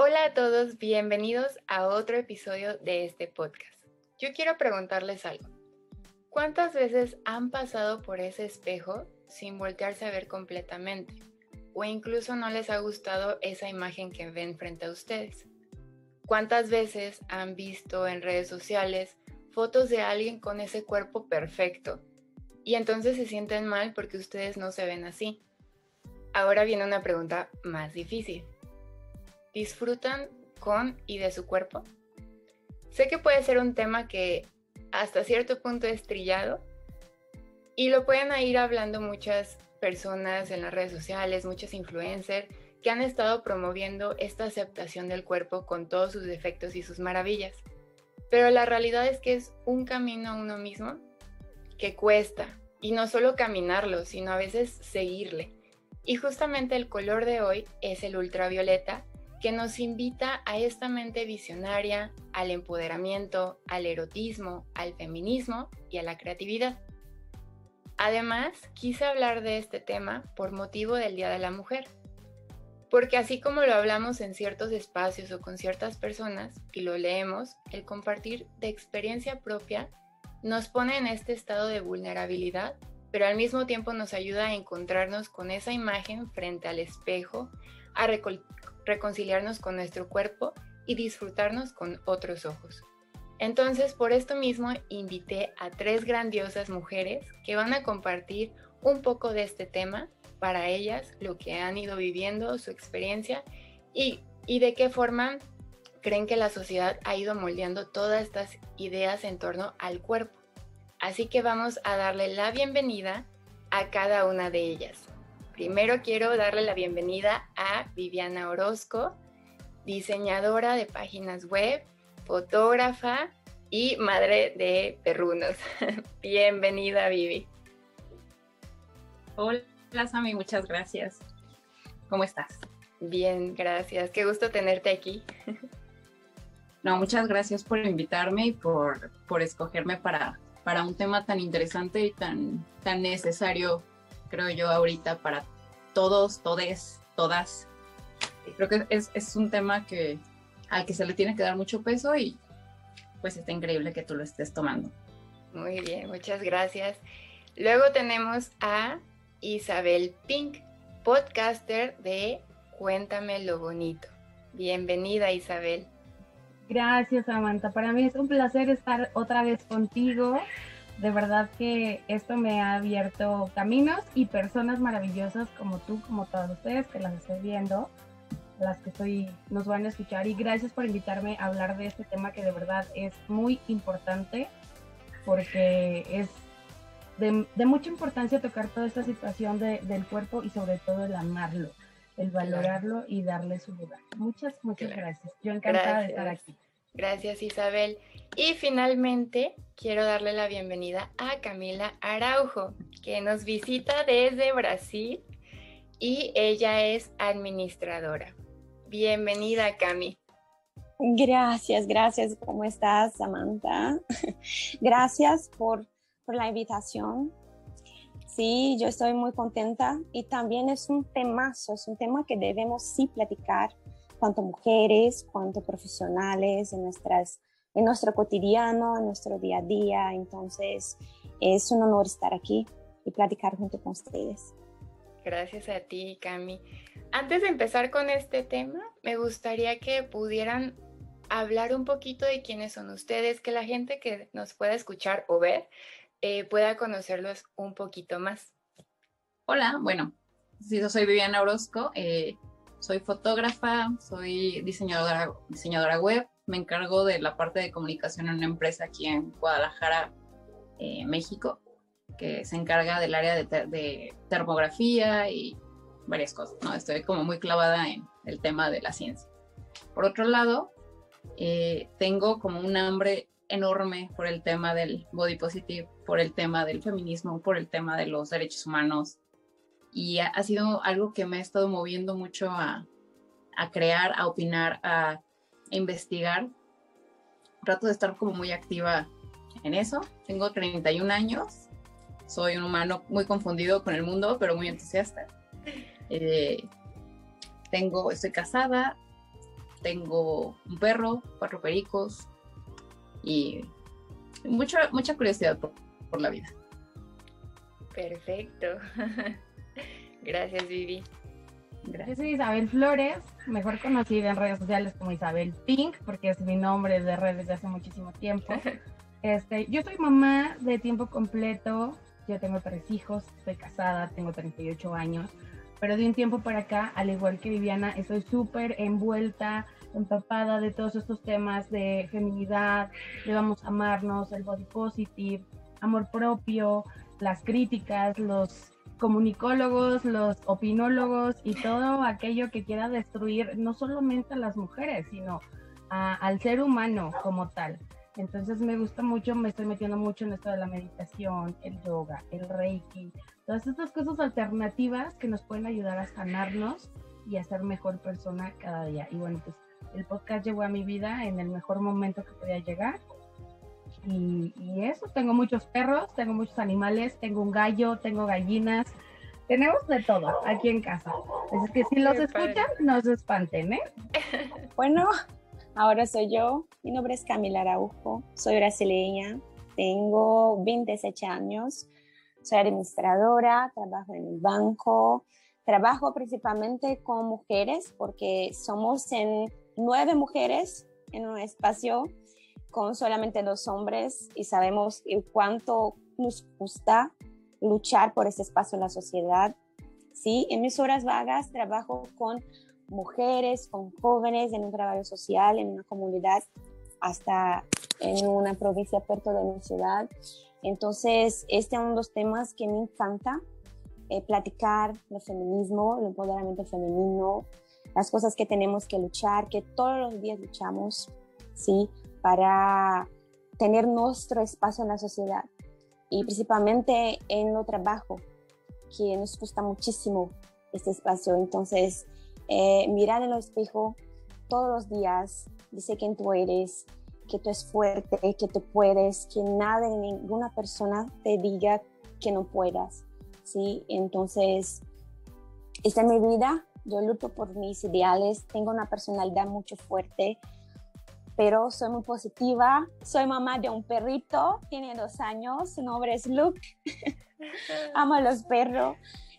[0.00, 3.82] Hola a todos, bienvenidos a otro episodio de este podcast.
[4.16, 5.48] Yo quiero preguntarles algo.
[6.30, 11.14] ¿Cuántas veces han pasado por ese espejo sin voltearse a ver completamente?
[11.74, 15.46] O incluso no les ha gustado esa imagen que ven frente a ustedes.
[16.26, 19.16] ¿Cuántas veces han visto en redes sociales
[19.50, 22.00] fotos de alguien con ese cuerpo perfecto?
[22.62, 25.42] Y entonces se sienten mal porque ustedes no se ven así.
[26.32, 28.44] Ahora viene una pregunta más difícil
[29.58, 30.28] disfrutan
[30.60, 31.82] con y de su cuerpo?
[32.90, 34.46] Sé que puede ser un tema que
[34.92, 36.60] hasta cierto punto es trillado
[37.76, 42.48] y lo pueden ir hablando muchas personas en las redes sociales, muchos influencers
[42.82, 47.56] que han estado promoviendo esta aceptación del cuerpo con todos sus defectos y sus maravillas.
[48.30, 50.98] Pero la realidad es que es un camino a uno mismo
[51.78, 55.52] que cuesta, y no solo caminarlo, sino a veces seguirle.
[56.04, 59.04] Y justamente el color de hoy es el ultravioleta,
[59.40, 66.02] que nos invita a esta mente visionaria, al empoderamiento, al erotismo, al feminismo y a
[66.02, 66.78] la creatividad.
[67.96, 71.88] Además, quise hablar de este tema por motivo del Día de la Mujer,
[72.90, 77.56] porque así como lo hablamos en ciertos espacios o con ciertas personas y lo leemos,
[77.70, 79.90] el compartir de experiencia propia
[80.42, 82.76] nos pone en este estado de vulnerabilidad,
[83.10, 87.50] pero al mismo tiempo nos ayuda a encontrarnos con esa imagen frente al espejo,
[87.94, 88.06] a,
[88.88, 90.52] reconciliarnos con nuestro cuerpo
[90.86, 92.82] y disfrutarnos con otros ojos.
[93.38, 98.52] Entonces, por esto mismo, invité a tres grandiosas mujeres que van a compartir
[98.82, 100.08] un poco de este tema
[100.40, 103.44] para ellas, lo que han ido viviendo, su experiencia
[103.94, 105.38] y, y de qué forma
[106.00, 110.36] creen que la sociedad ha ido moldeando todas estas ideas en torno al cuerpo.
[111.00, 113.24] Así que vamos a darle la bienvenida
[113.70, 115.08] a cada una de ellas.
[115.58, 119.16] Primero quiero darle la bienvenida a Viviana Orozco,
[119.84, 121.82] diseñadora de páginas web,
[122.26, 123.30] fotógrafa
[123.68, 125.56] y madre de perrunos.
[126.22, 127.48] Bienvenida, Vivi.
[129.34, 129.64] Hola,
[130.08, 131.18] Sami, muchas gracias.
[132.08, 132.60] ¿Cómo estás?
[133.00, 134.10] Bien, gracias.
[134.10, 135.24] Qué gusto tenerte aquí.
[136.84, 141.98] No, muchas gracias por invitarme y por, por escogerme para, para un tema tan interesante
[142.06, 143.82] y tan, tan necesario
[144.28, 145.44] creo yo, ahorita para
[145.94, 147.66] todos, todes, todas.
[148.56, 150.18] Creo que es, es un tema que,
[150.70, 152.36] al que se le tiene que dar mucho peso y
[153.20, 154.90] pues está increíble que tú lo estés tomando.
[155.52, 156.98] Muy bien, muchas gracias.
[157.56, 158.98] Luego tenemos a
[159.40, 160.58] Isabel Pink,
[161.04, 162.40] podcaster de
[162.78, 164.06] Cuéntame lo bonito.
[164.52, 165.86] Bienvenida Isabel.
[166.68, 170.38] Gracias Samantha, para mí es un placer estar otra vez contigo
[170.98, 176.50] de verdad que esto me ha abierto caminos y personas maravillosas como tú, como todos
[176.50, 177.88] ustedes que las estoy viendo,
[178.58, 180.26] las que estoy, nos van a escuchar.
[180.26, 184.48] Y gracias por invitarme a hablar de este tema que de verdad es muy importante
[185.24, 186.28] porque es
[187.18, 191.70] de, mucha importancia tocar toda esta situación del cuerpo y sobre todo el amarlo,
[192.16, 194.00] el valorarlo y darle su lugar.
[194.16, 195.32] Muchas, muchas gracias.
[195.42, 196.56] Yo encantada de estar aquí.
[196.94, 197.98] Gracias Isabel.
[198.34, 205.22] Y finalmente quiero darle la bienvenida a Camila Araujo, que nos visita desde Brasil
[206.00, 208.34] y ella es administradora.
[208.88, 210.18] Bienvenida Cami.
[210.98, 212.36] Gracias, gracias.
[212.44, 214.00] ¿Cómo estás, Samantha?
[214.80, 215.86] gracias por,
[216.24, 217.32] por la invitación.
[218.26, 222.82] Sí, yo estoy muy contenta y también es un temazo, es un tema que debemos
[222.82, 223.70] sí platicar
[224.18, 227.40] cuanto mujeres, cuanto profesionales en, nuestras,
[227.78, 230.12] en nuestro cotidiano, en nuestro día a día.
[230.12, 230.98] Entonces,
[231.40, 232.66] es un honor estar aquí
[233.04, 234.52] y platicar junto con ustedes.
[235.24, 236.60] Gracias a ti, Cami.
[237.12, 240.76] Antes de empezar con este tema, me gustaría que pudieran
[241.28, 245.38] hablar un poquito de quiénes son ustedes, que la gente que nos pueda escuchar o
[245.38, 245.68] ver
[246.20, 248.52] eh, pueda conocerlos un poquito más.
[249.44, 250.14] Hola, bueno,
[250.58, 252.34] yo soy Viviana Orozco, eh,
[252.80, 258.46] soy fotógrafa, soy diseñadora, diseñadora web, me encargo de la parte de comunicación en una
[258.46, 260.12] empresa aquí en Guadalajara,
[260.78, 261.60] eh, México,
[262.16, 265.56] que se encarga del área de, termografía y
[266.06, 266.74] varias cosas, ¿no?
[266.74, 269.28] Estoy como muy clavada en el tema de la ciencia.
[269.94, 270.72] Por otro lado,
[271.36, 276.64] Eh, tengo como un hambre enorme por el tema del body positive, por el tema
[276.64, 279.18] del feminismo, por el tema de los derechos humanos.
[279.92, 282.86] Y ha, sido algo que me ha estado moviendo mucho a,
[283.56, 285.22] a crear, a opinar, a
[285.70, 286.48] investigar.
[287.64, 289.08] Trato de estar como muy activa
[289.62, 290.00] en eso.
[290.26, 291.68] Tengo 31 años.
[292.26, 295.26] Soy un humano muy confundido con el mundo, pero muy entusiasta.
[296.10, 296.64] Eh,
[297.70, 298.96] tengo, estoy casada,
[299.82, 302.26] tengo un perro, cuatro pericos
[303.22, 303.62] y
[304.44, 305.72] mucha, mucha curiosidad por,
[306.10, 306.48] por la vida.
[307.94, 308.66] Perfecto.
[310.22, 311.02] Gracias, Vivi.
[311.84, 316.56] Yo soy Isabel Flores, mejor conocida en redes sociales como Isabel Pink, porque es mi
[316.56, 318.54] nombre de redes de hace muchísimo tiempo.
[319.20, 321.98] Este, yo soy mamá de tiempo completo,
[322.28, 325.28] yo tengo tres hijos, estoy casada, tengo 38 años,
[325.80, 330.70] pero de un tiempo para acá, al igual que Viviana, estoy súper envuelta, empapada de
[330.70, 332.92] todos estos temas de feminidad,
[333.26, 335.44] de vamos a amarnos, el body positive,
[335.80, 336.84] amor propio,
[337.18, 344.36] las críticas, los comunicólogos, los opinólogos y todo aquello que quiera destruir no solamente a
[344.36, 345.40] las mujeres, sino
[345.90, 347.78] al ser humano como tal.
[348.16, 352.24] Entonces me gusta mucho, me estoy metiendo mucho en esto de la meditación, el yoga,
[352.32, 353.12] el reiki,
[353.46, 356.90] todas estas cosas alternativas que nos pueden ayudar a sanarnos
[357.26, 359.06] y a ser mejor persona cada día.
[359.12, 359.56] Y bueno, pues
[359.94, 362.98] el podcast llegó a mi vida en el mejor momento que podía llegar.
[364.10, 368.86] Y, eso, tengo muchos perros, tengo muchos animales, tengo un gallo, tengo gallinas,
[369.46, 371.12] tenemos de todo aquí en casa.
[371.52, 373.80] Así que si los escuchan, no se espanten, ¿eh?
[374.76, 375.08] Bueno,
[375.74, 376.66] ahora soy yo.
[376.82, 379.40] Mi nombre es Camila Araujo, soy brasileña,
[379.76, 381.88] tengo 26 años,
[382.42, 385.26] soy administradora, trabajo en el banco,
[385.64, 392.04] trabajo principalmente con mujeres porque somos en nueve mujeres en un espacio
[392.70, 397.12] con solamente dos hombres y sabemos cuánto nos gusta
[397.60, 399.56] luchar por ese espacio en la sociedad.
[400.12, 400.46] ¿sí?
[400.50, 402.42] En mis horas vagas trabajo con
[402.88, 406.42] mujeres, con jóvenes en un trabajo social, en una comunidad,
[407.00, 407.64] hasta
[408.00, 410.08] en una provincia perto de mi ciudad.
[410.62, 413.40] Entonces, este es uno de los temas que me encanta,
[414.08, 417.44] eh, platicar el feminismo, el empoderamiento femenino,
[417.94, 421.10] las cosas que tenemos que luchar, que todos los días luchamos,
[421.54, 421.88] ¿sí?
[422.22, 423.08] Para
[423.58, 425.44] tener nuestro espacio en la sociedad
[426.10, 428.16] y principalmente en lo trabajo,
[428.96, 430.30] que nos gusta muchísimo
[430.72, 431.34] este espacio.
[431.34, 432.06] Entonces,
[432.48, 433.96] eh, mirar en el espejo
[434.48, 436.86] todos los días, dice quién tú eres,
[437.28, 441.82] que tú es fuerte, que tú puedes, que nada ni ninguna persona te diga
[442.20, 443.04] que no puedas,
[443.44, 443.84] ¿sí?
[443.88, 444.80] Entonces,
[445.84, 450.38] esta es mi vida, yo lucho por mis ideales, tengo una personalidad mucho fuerte,
[451.38, 452.88] pero soy muy positiva.
[453.00, 456.60] Soy mamá de un perrito, tiene dos años, su nombre es Luke.
[457.94, 458.96] Amo a los perros.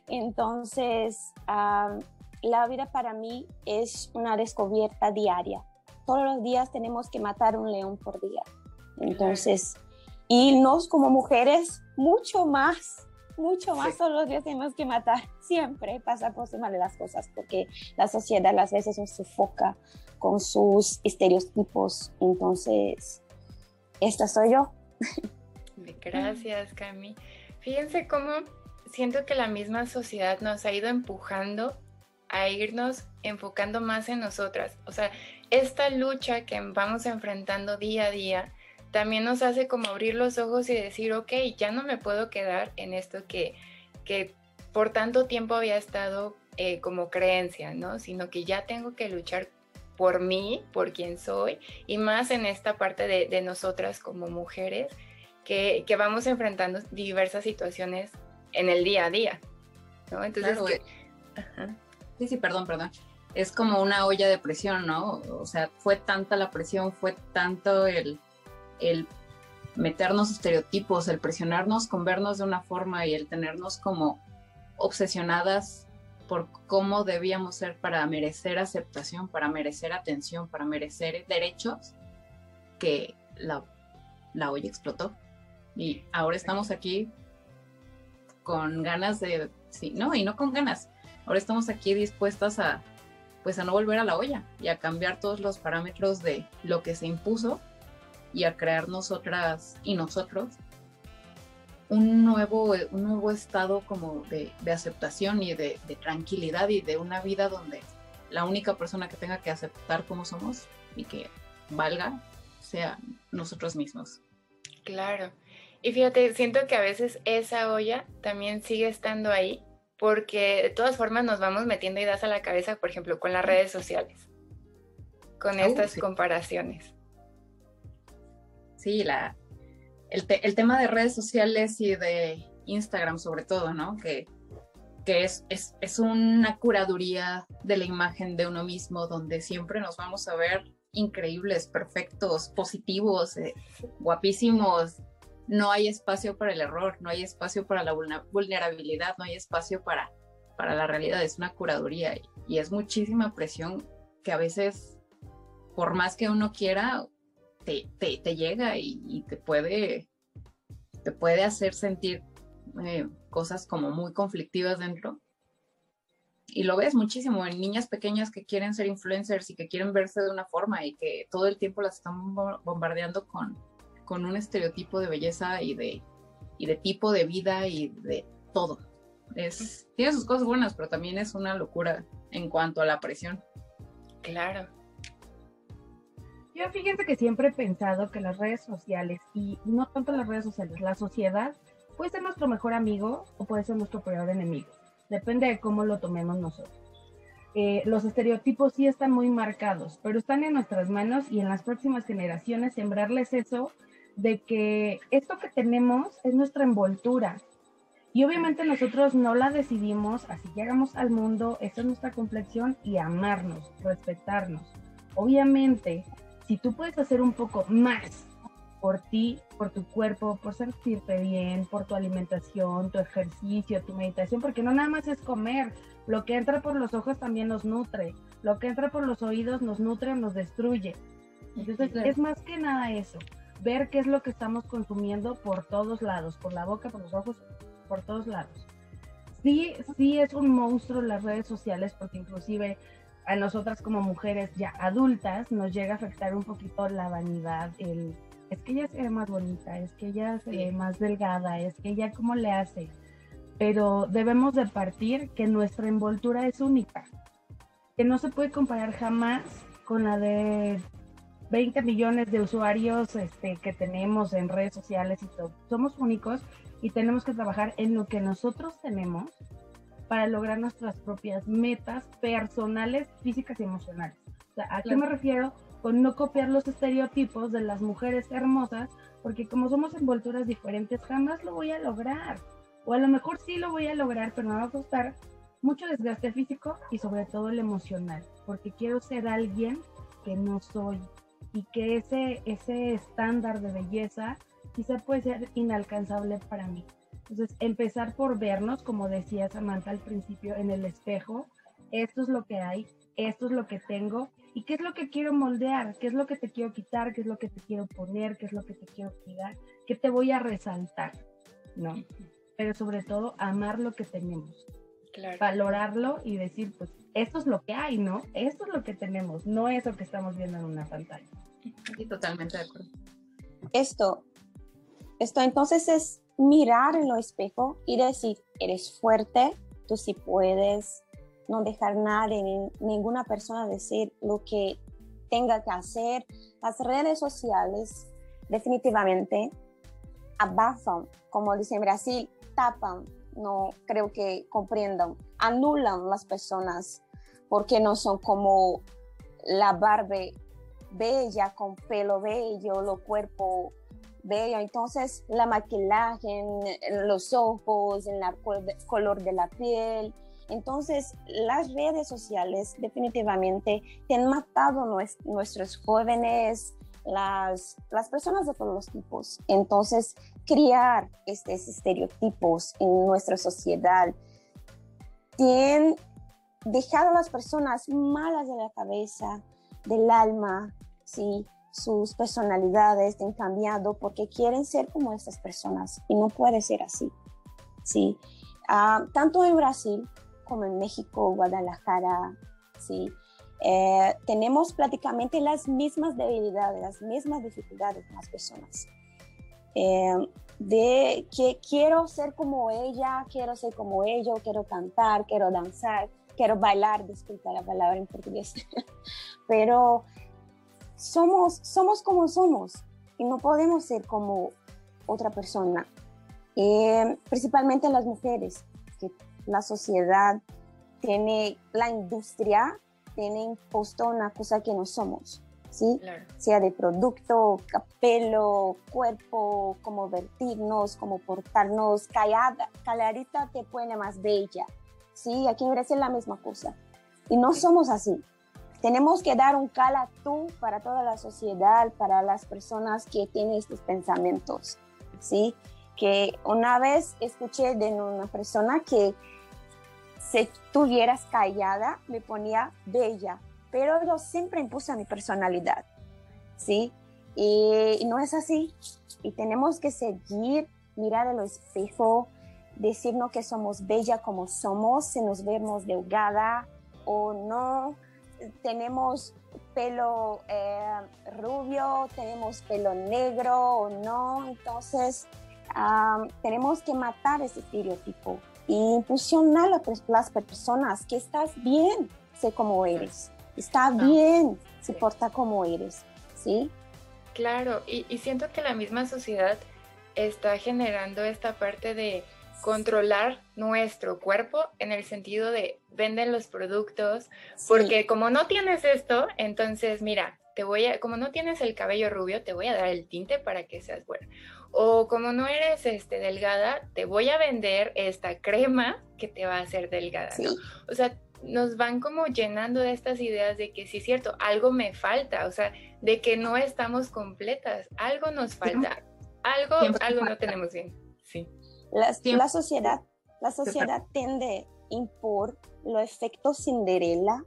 [0.07, 5.61] Entonces, la vida para mí es una descubierta diaria.
[6.05, 8.43] Todos los días tenemos que matar un león por día.
[9.01, 9.75] Entonces,
[10.29, 13.08] y nos como mujeres, mucho más,
[13.39, 15.23] mucho más todos los días tenemos que matar.
[15.41, 19.75] Siempre pasa por encima de las cosas porque la sociedad a veces nos sofoca
[20.19, 22.11] con sus estereotipos.
[22.19, 23.23] Entonces,
[23.99, 24.71] esta soy yo.
[26.01, 27.15] Gracias, Cami.
[27.61, 28.31] Fíjense cómo
[28.91, 31.77] siento que la misma sociedad nos ha ido empujando
[32.29, 34.77] a irnos enfocando más en nosotras.
[34.85, 35.11] O sea,
[35.49, 38.53] esta lucha que vamos enfrentando día a día
[38.91, 42.71] también nos hace como abrir los ojos y decir, ok, ya no me puedo quedar
[42.75, 43.55] en esto que,
[44.03, 44.33] que
[44.71, 47.99] por tanto tiempo había estado eh, como creencia, ¿no?
[47.99, 49.49] Sino que ya tengo que luchar
[49.95, 54.87] por mí, por quien soy, y más en esta parte de, nosotras como mujeres,
[55.43, 58.11] que, vamos enfrentando diversas situaciones
[58.53, 59.41] en el día a día.
[60.11, 60.23] ¿no?
[60.23, 60.57] Entonces,
[62.17, 62.91] sí, sí, perdón, perdón.
[63.35, 65.21] Es como una olla de presión, ¿no?
[65.31, 68.19] O sea, fue tanta la presión, fue tanto el,
[68.79, 69.07] el
[69.75, 74.19] meternos estereotipos, el presionarnos con vernos de una forma y el tenernos como
[74.77, 75.87] obsesionadas
[76.27, 81.95] por cómo debíamos ser para merecer aceptación, para merecer atención, para merecer derechos,
[82.77, 83.63] que la,
[84.33, 85.13] la olla explotó.
[85.75, 87.11] Y ahora estamos aquí
[88.43, 90.89] con ganas de, sí, no, y no con ganas.
[91.25, 92.81] Ahora estamos aquí dispuestas a,
[93.43, 96.83] pues a no volver a la olla y a cambiar todos los parámetros de lo
[96.83, 97.59] que se impuso
[98.33, 100.57] y a crear nosotras y nosotros
[101.89, 107.49] un nuevo, un nuevo estado como de, aceptación y de, tranquilidad y de una vida
[107.49, 107.81] donde
[108.29, 111.29] la única persona que tenga que aceptar como somos y que
[111.71, 112.21] valga
[112.59, 112.99] sea
[113.31, 114.21] nosotros mismos.
[114.85, 115.31] Claro.
[115.81, 119.63] Y fíjate, siento que a veces esa olla también sigue estando ahí
[119.97, 123.43] porque de todas formas nos vamos metiendo ideas a la cabeza, por ejemplo, con las
[123.43, 124.29] redes sociales,
[125.39, 126.93] con estas comparaciones.
[128.79, 129.35] Sí, la,
[130.09, 133.97] el, tema de redes sociales y de Instagram sobre todo, ¿no?
[133.97, 134.25] Que,
[135.05, 139.97] que es, es, es una curaduría de la imagen de uno mismo donde siempre nos
[139.97, 143.53] vamos a ver increíbles, perfectos, positivos, eh,
[143.99, 145.01] guapísimos.
[145.47, 147.93] No hay espacio para el error, no hay espacio para la
[148.31, 150.11] vulnerabilidad, no hay espacio para,
[150.57, 151.21] para la realidad.
[151.23, 152.15] Es una curaduría
[152.47, 153.87] y, es muchísima presión
[154.23, 154.99] que a veces,
[155.75, 157.05] por más que uno quiera,
[157.65, 160.09] te, llega y, te, puede,
[161.03, 162.23] te puede hacer sentir
[162.83, 165.19] eh, cosas como muy conflictivas dentro
[166.53, 170.21] y lo ves muchísimo en niñas pequeñas que quieren ser influencers y que quieren verse
[170.21, 173.57] de una forma y que todo el tiempo las están bombardeando con,
[174.05, 176.03] con un estereotipo de belleza y de,
[176.57, 178.79] y de tipo de vida y de todo.
[179.35, 183.43] Es, tiene sus cosas buenas, pero también es una locura en cuanto a la presión.
[184.23, 184.67] Claro.
[186.59, 190.43] Yo fíjense que siempre he pensado que las redes sociales, y no tanto las redes
[190.43, 191.55] sociales, la sociedad
[191.95, 194.67] puede ser nuestro mejor amigo o puede ser nuestro peor enemigo
[195.09, 196.77] depende de cómo lo tomemos nosotros.
[197.55, 201.63] Eh, los estereotipos sí están muy marcados, pero están en nuestras manos y en las
[201.63, 203.71] próximas generaciones sembrarles eso
[204.15, 207.37] de que esto que tenemos es nuestra envoltura.
[208.13, 212.97] Y obviamente nosotros no la decidimos, así llegamos al mundo, esa es nuestra complexión y
[212.97, 214.61] amarnos, respetarnos.
[215.15, 216.05] Obviamente,
[216.49, 218.25] si tú puedes hacer un poco más
[218.81, 224.41] por ti, por tu cuerpo, por sentirte bien, por tu alimentación, tu ejercicio, tu meditación,
[224.41, 225.75] porque no nada más es comer,
[226.07, 229.61] lo que entra por los ojos también nos nutre, lo que entra por los oídos
[229.61, 230.95] nos nutre o nos destruye.
[231.55, 233.19] Entonces es más que nada eso,
[233.61, 237.13] ver qué es lo que estamos consumiendo por todos lados, por la boca, por los
[237.13, 237.37] ojos,
[237.87, 238.65] por todos lados.
[239.43, 242.79] Sí, sí es un monstruo las redes sociales porque inclusive
[243.25, 248.15] a nosotras como mujeres ya adultas nos llega a afectar un poquito la vanidad, el
[248.49, 251.75] es que ella se ve más bonita, es que ella se ve más delgada, es
[251.75, 252.89] que ella cómo le hace.
[253.57, 257.03] Pero debemos de partir que nuestra envoltura es única,
[257.95, 259.43] que no se puede comparar jamás
[259.85, 260.81] con la de
[261.51, 265.51] 20 millones de usuarios este, que tenemos en redes sociales y todo.
[265.69, 266.41] Somos únicos
[266.81, 269.25] y tenemos que trabajar en lo que nosotros tenemos
[270.09, 274.17] para lograr nuestras propias metas personales, físicas y emocionales.
[274.51, 275.53] O sea, ¿a qué me refiero?
[275.81, 278.89] con no copiar los estereotipos de las mujeres hermosas,
[279.23, 282.39] porque como somos envolturas diferentes, jamás lo voy a lograr.
[282.85, 285.15] O a lo mejor sí lo voy a lograr, pero me va a costar
[285.61, 289.79] mucho desgaste físico y sobre todo el emocional, porque quiero ser alguien
[290.23, 290.99] que no soy
[291.53, 294.37] y que ese, ese estándar de belleza
[294.73, 296.85] quizá puede ser inalcanzable para mí.
[297.29, 301.47] Entonces, empezar por vernos, como decía Samantha al principio, en el espejo,
[301.91, 304.31] esto es lo que hay, esto es lo que tengo.
[304.55, 307.21] Y qué es lo que quiero moldear, qué es lo que te quiero quitar, qué
[307.21, 309.55] es lo que te quiero poner, qué es lo que te quiero cuidar,
[309.85, 311.13] qué te voy a resaltar,
[311.75, 312.03] ¿no?
[312.57, 314.65] Pero sobre todo amar lo que tenemos,
[315.39, 318.23] valorarlo y decir, pues esto es lo que hay, ¿no?
[318.33, 321.29] Esto es lo que tenemos, no eso que estamos viendo en una pantalla.
[321.95, 322.89] Sí, totalmente de acuerdo.
[323.71, 324.23] Esto,
[325.19, 329.51] esto entonces es mirar en lo espejo y decir, eres fuerte,
[329.87, 331.03] tú sí puedes,
[331.49, 332.41] no dejar nadie,
[332.79, 334.79] ninguna persona decir lo que
[335.29, 336.25] tenga que hacer.
[336.61, 338.07] Las redes sociales
[338.47, 339.51] definitivamente
[340.37, 343.05] abafan, como dice en Brasil, tapan,
[343.35, 347.03] no creo que comprendan, anulan las personas
[347.49, 348.81] porque no son como
[349.43, 350.33] la Barbie
[350.91, 353.73] bella, con pelo bello, los cuerpo
[354.31, 358.35] Entonces, la maquillaje, en los ojos, en el
[358.87, 360.13] color de la piel,
[360.49, 364.85] entonces, las redes sociales definitivamente han matado
[365.23, 366.73] nuestros jóvenes,
[367.05, 367.77] las,
[368.09, 369.39] personas de todos los tipos.
[369.47, 374.13] Entonces, criar estos estereotipos en nuestra sociedad
[375.37, 375.95] tiene
[376.65, 379.41] dejado a las personas malas de la cabeza,
[379.85, 381.45] del alma, ¿sí?
[381.71, 387.11] Sus personalidades han cambiado porque quieren ser como estas personas y no puede ser así.
[387.83, 388.17] ¿sí?
[388.67, 390.07] Ah, tanto en Brasil
[390.45, 392.37] como en México, Guadalajara,
[392.79, 393.11] ¿sí?
[393.61, 398.87] Eh, tenemos prácticamente las mismas debilidades, las mismas dificultades con las personas.
[399.75, 400.15] Eh,
[400.59, 406.57] de que quiero ser como ella, quiero ser como ello, quiero cantar, quiero danzar, quiero
[406.57, 408.53] bailar, disculpa la palabra en portugués,
[409.47, 410.03] pero
[410.99, 412.73] somos, somos como somos
[413.17, 414.51] y no podemos ser como
[415.05, 415.87] otra persona.
[416.55, 418.65] Eh, principalmente las mujeres,
[418.99, 419.09] que
[419.45, 420.41] la sociedad
[420.99, 422.77] tiene, la industria
[423.15, 426.01] tiene impuesto una cosa que no somos, ¿sí?
[426.37, 427.57] Sea de producto,
[428.01, 434.65] pelo, cuerpo, cómo vertirnos, cómo portarnos, callada, calladita te pone más bella,
[435.13, 435.47] ¿sí?
[435.47, 436.75] Aquí merece la misma cosa.
[437.29, 438.21] Y no somos así.
[438.81, 443.55] Tenemos que dar un cala tú para toda la sociedad, para las personas que tienen
[443.55, 444.77] estos pensamientos,
[445.19, 445.53] ¿sí?
[445.97, 449.13] Que una vez escuché de una persona que
[450.19, 453.39] si estuvieras callada me ponía bella,
[453.71, 455.85] pero yo siempre impuse mi personalidad,
[456.55, 456.93] ¿sí?
[457.35, 458.73] Y, no es así.
[459.23, 462.27] Y tenemos que seguir, mirar el espejo,
[462.75, 466.67] decirnos que somos bella como somos, si nos vemos delgada
[467.05, 467.95] o no,
[468.61, 469.33] tenemos
[469.73, 470.99] pelo eh,
[471.37, 474.47] rubio, tenemos pelo negro o no.
[474.47, 475.27] Entonces,
[476.41, 482.85] tenemos que matar ese estereotipo y impulsionar a las personas que estás bien, sé cómo
[482.85, 483.31] eres.
[483.55, 486.03] Está bien, se porta como eres,
[486.35, 486.69] ¿sí?
[487.33, 489.57] Claro, y, y siento que la misma sociedad
[490.15, 492.23] está generando esta parte de
[492.61, 497.29] controlar nuestro cuerpo en el sentido de venden los productos,
[497.67, 502.09] porque como no tienes esto, entonces mira, te voy a, como no tienes el cabello
[502.09, 504.27] rubio, te voy a dar el tinte para que seas buena.
[504.71, 509.57] O como no eres este, delgada, te voy a vender esta crema que te va
[509.57, 510.35] a hacer delgada,
[510.89, 514.71] O sea, nos van como llenando de estas ideas de que sí es cierto, algo
[514.71, 519.01] me falta, o sea, de que no estamos completas, algo nos falta,
[519.43, 520.93] algo, algo no tenemos bien.
[521.23, 521.47] Sí.
[521.91, 522.13] La,
[522.49, 523.01] sociedad,
[523.41, 527.43] la sociedad tiende a impor los efectos Cinderella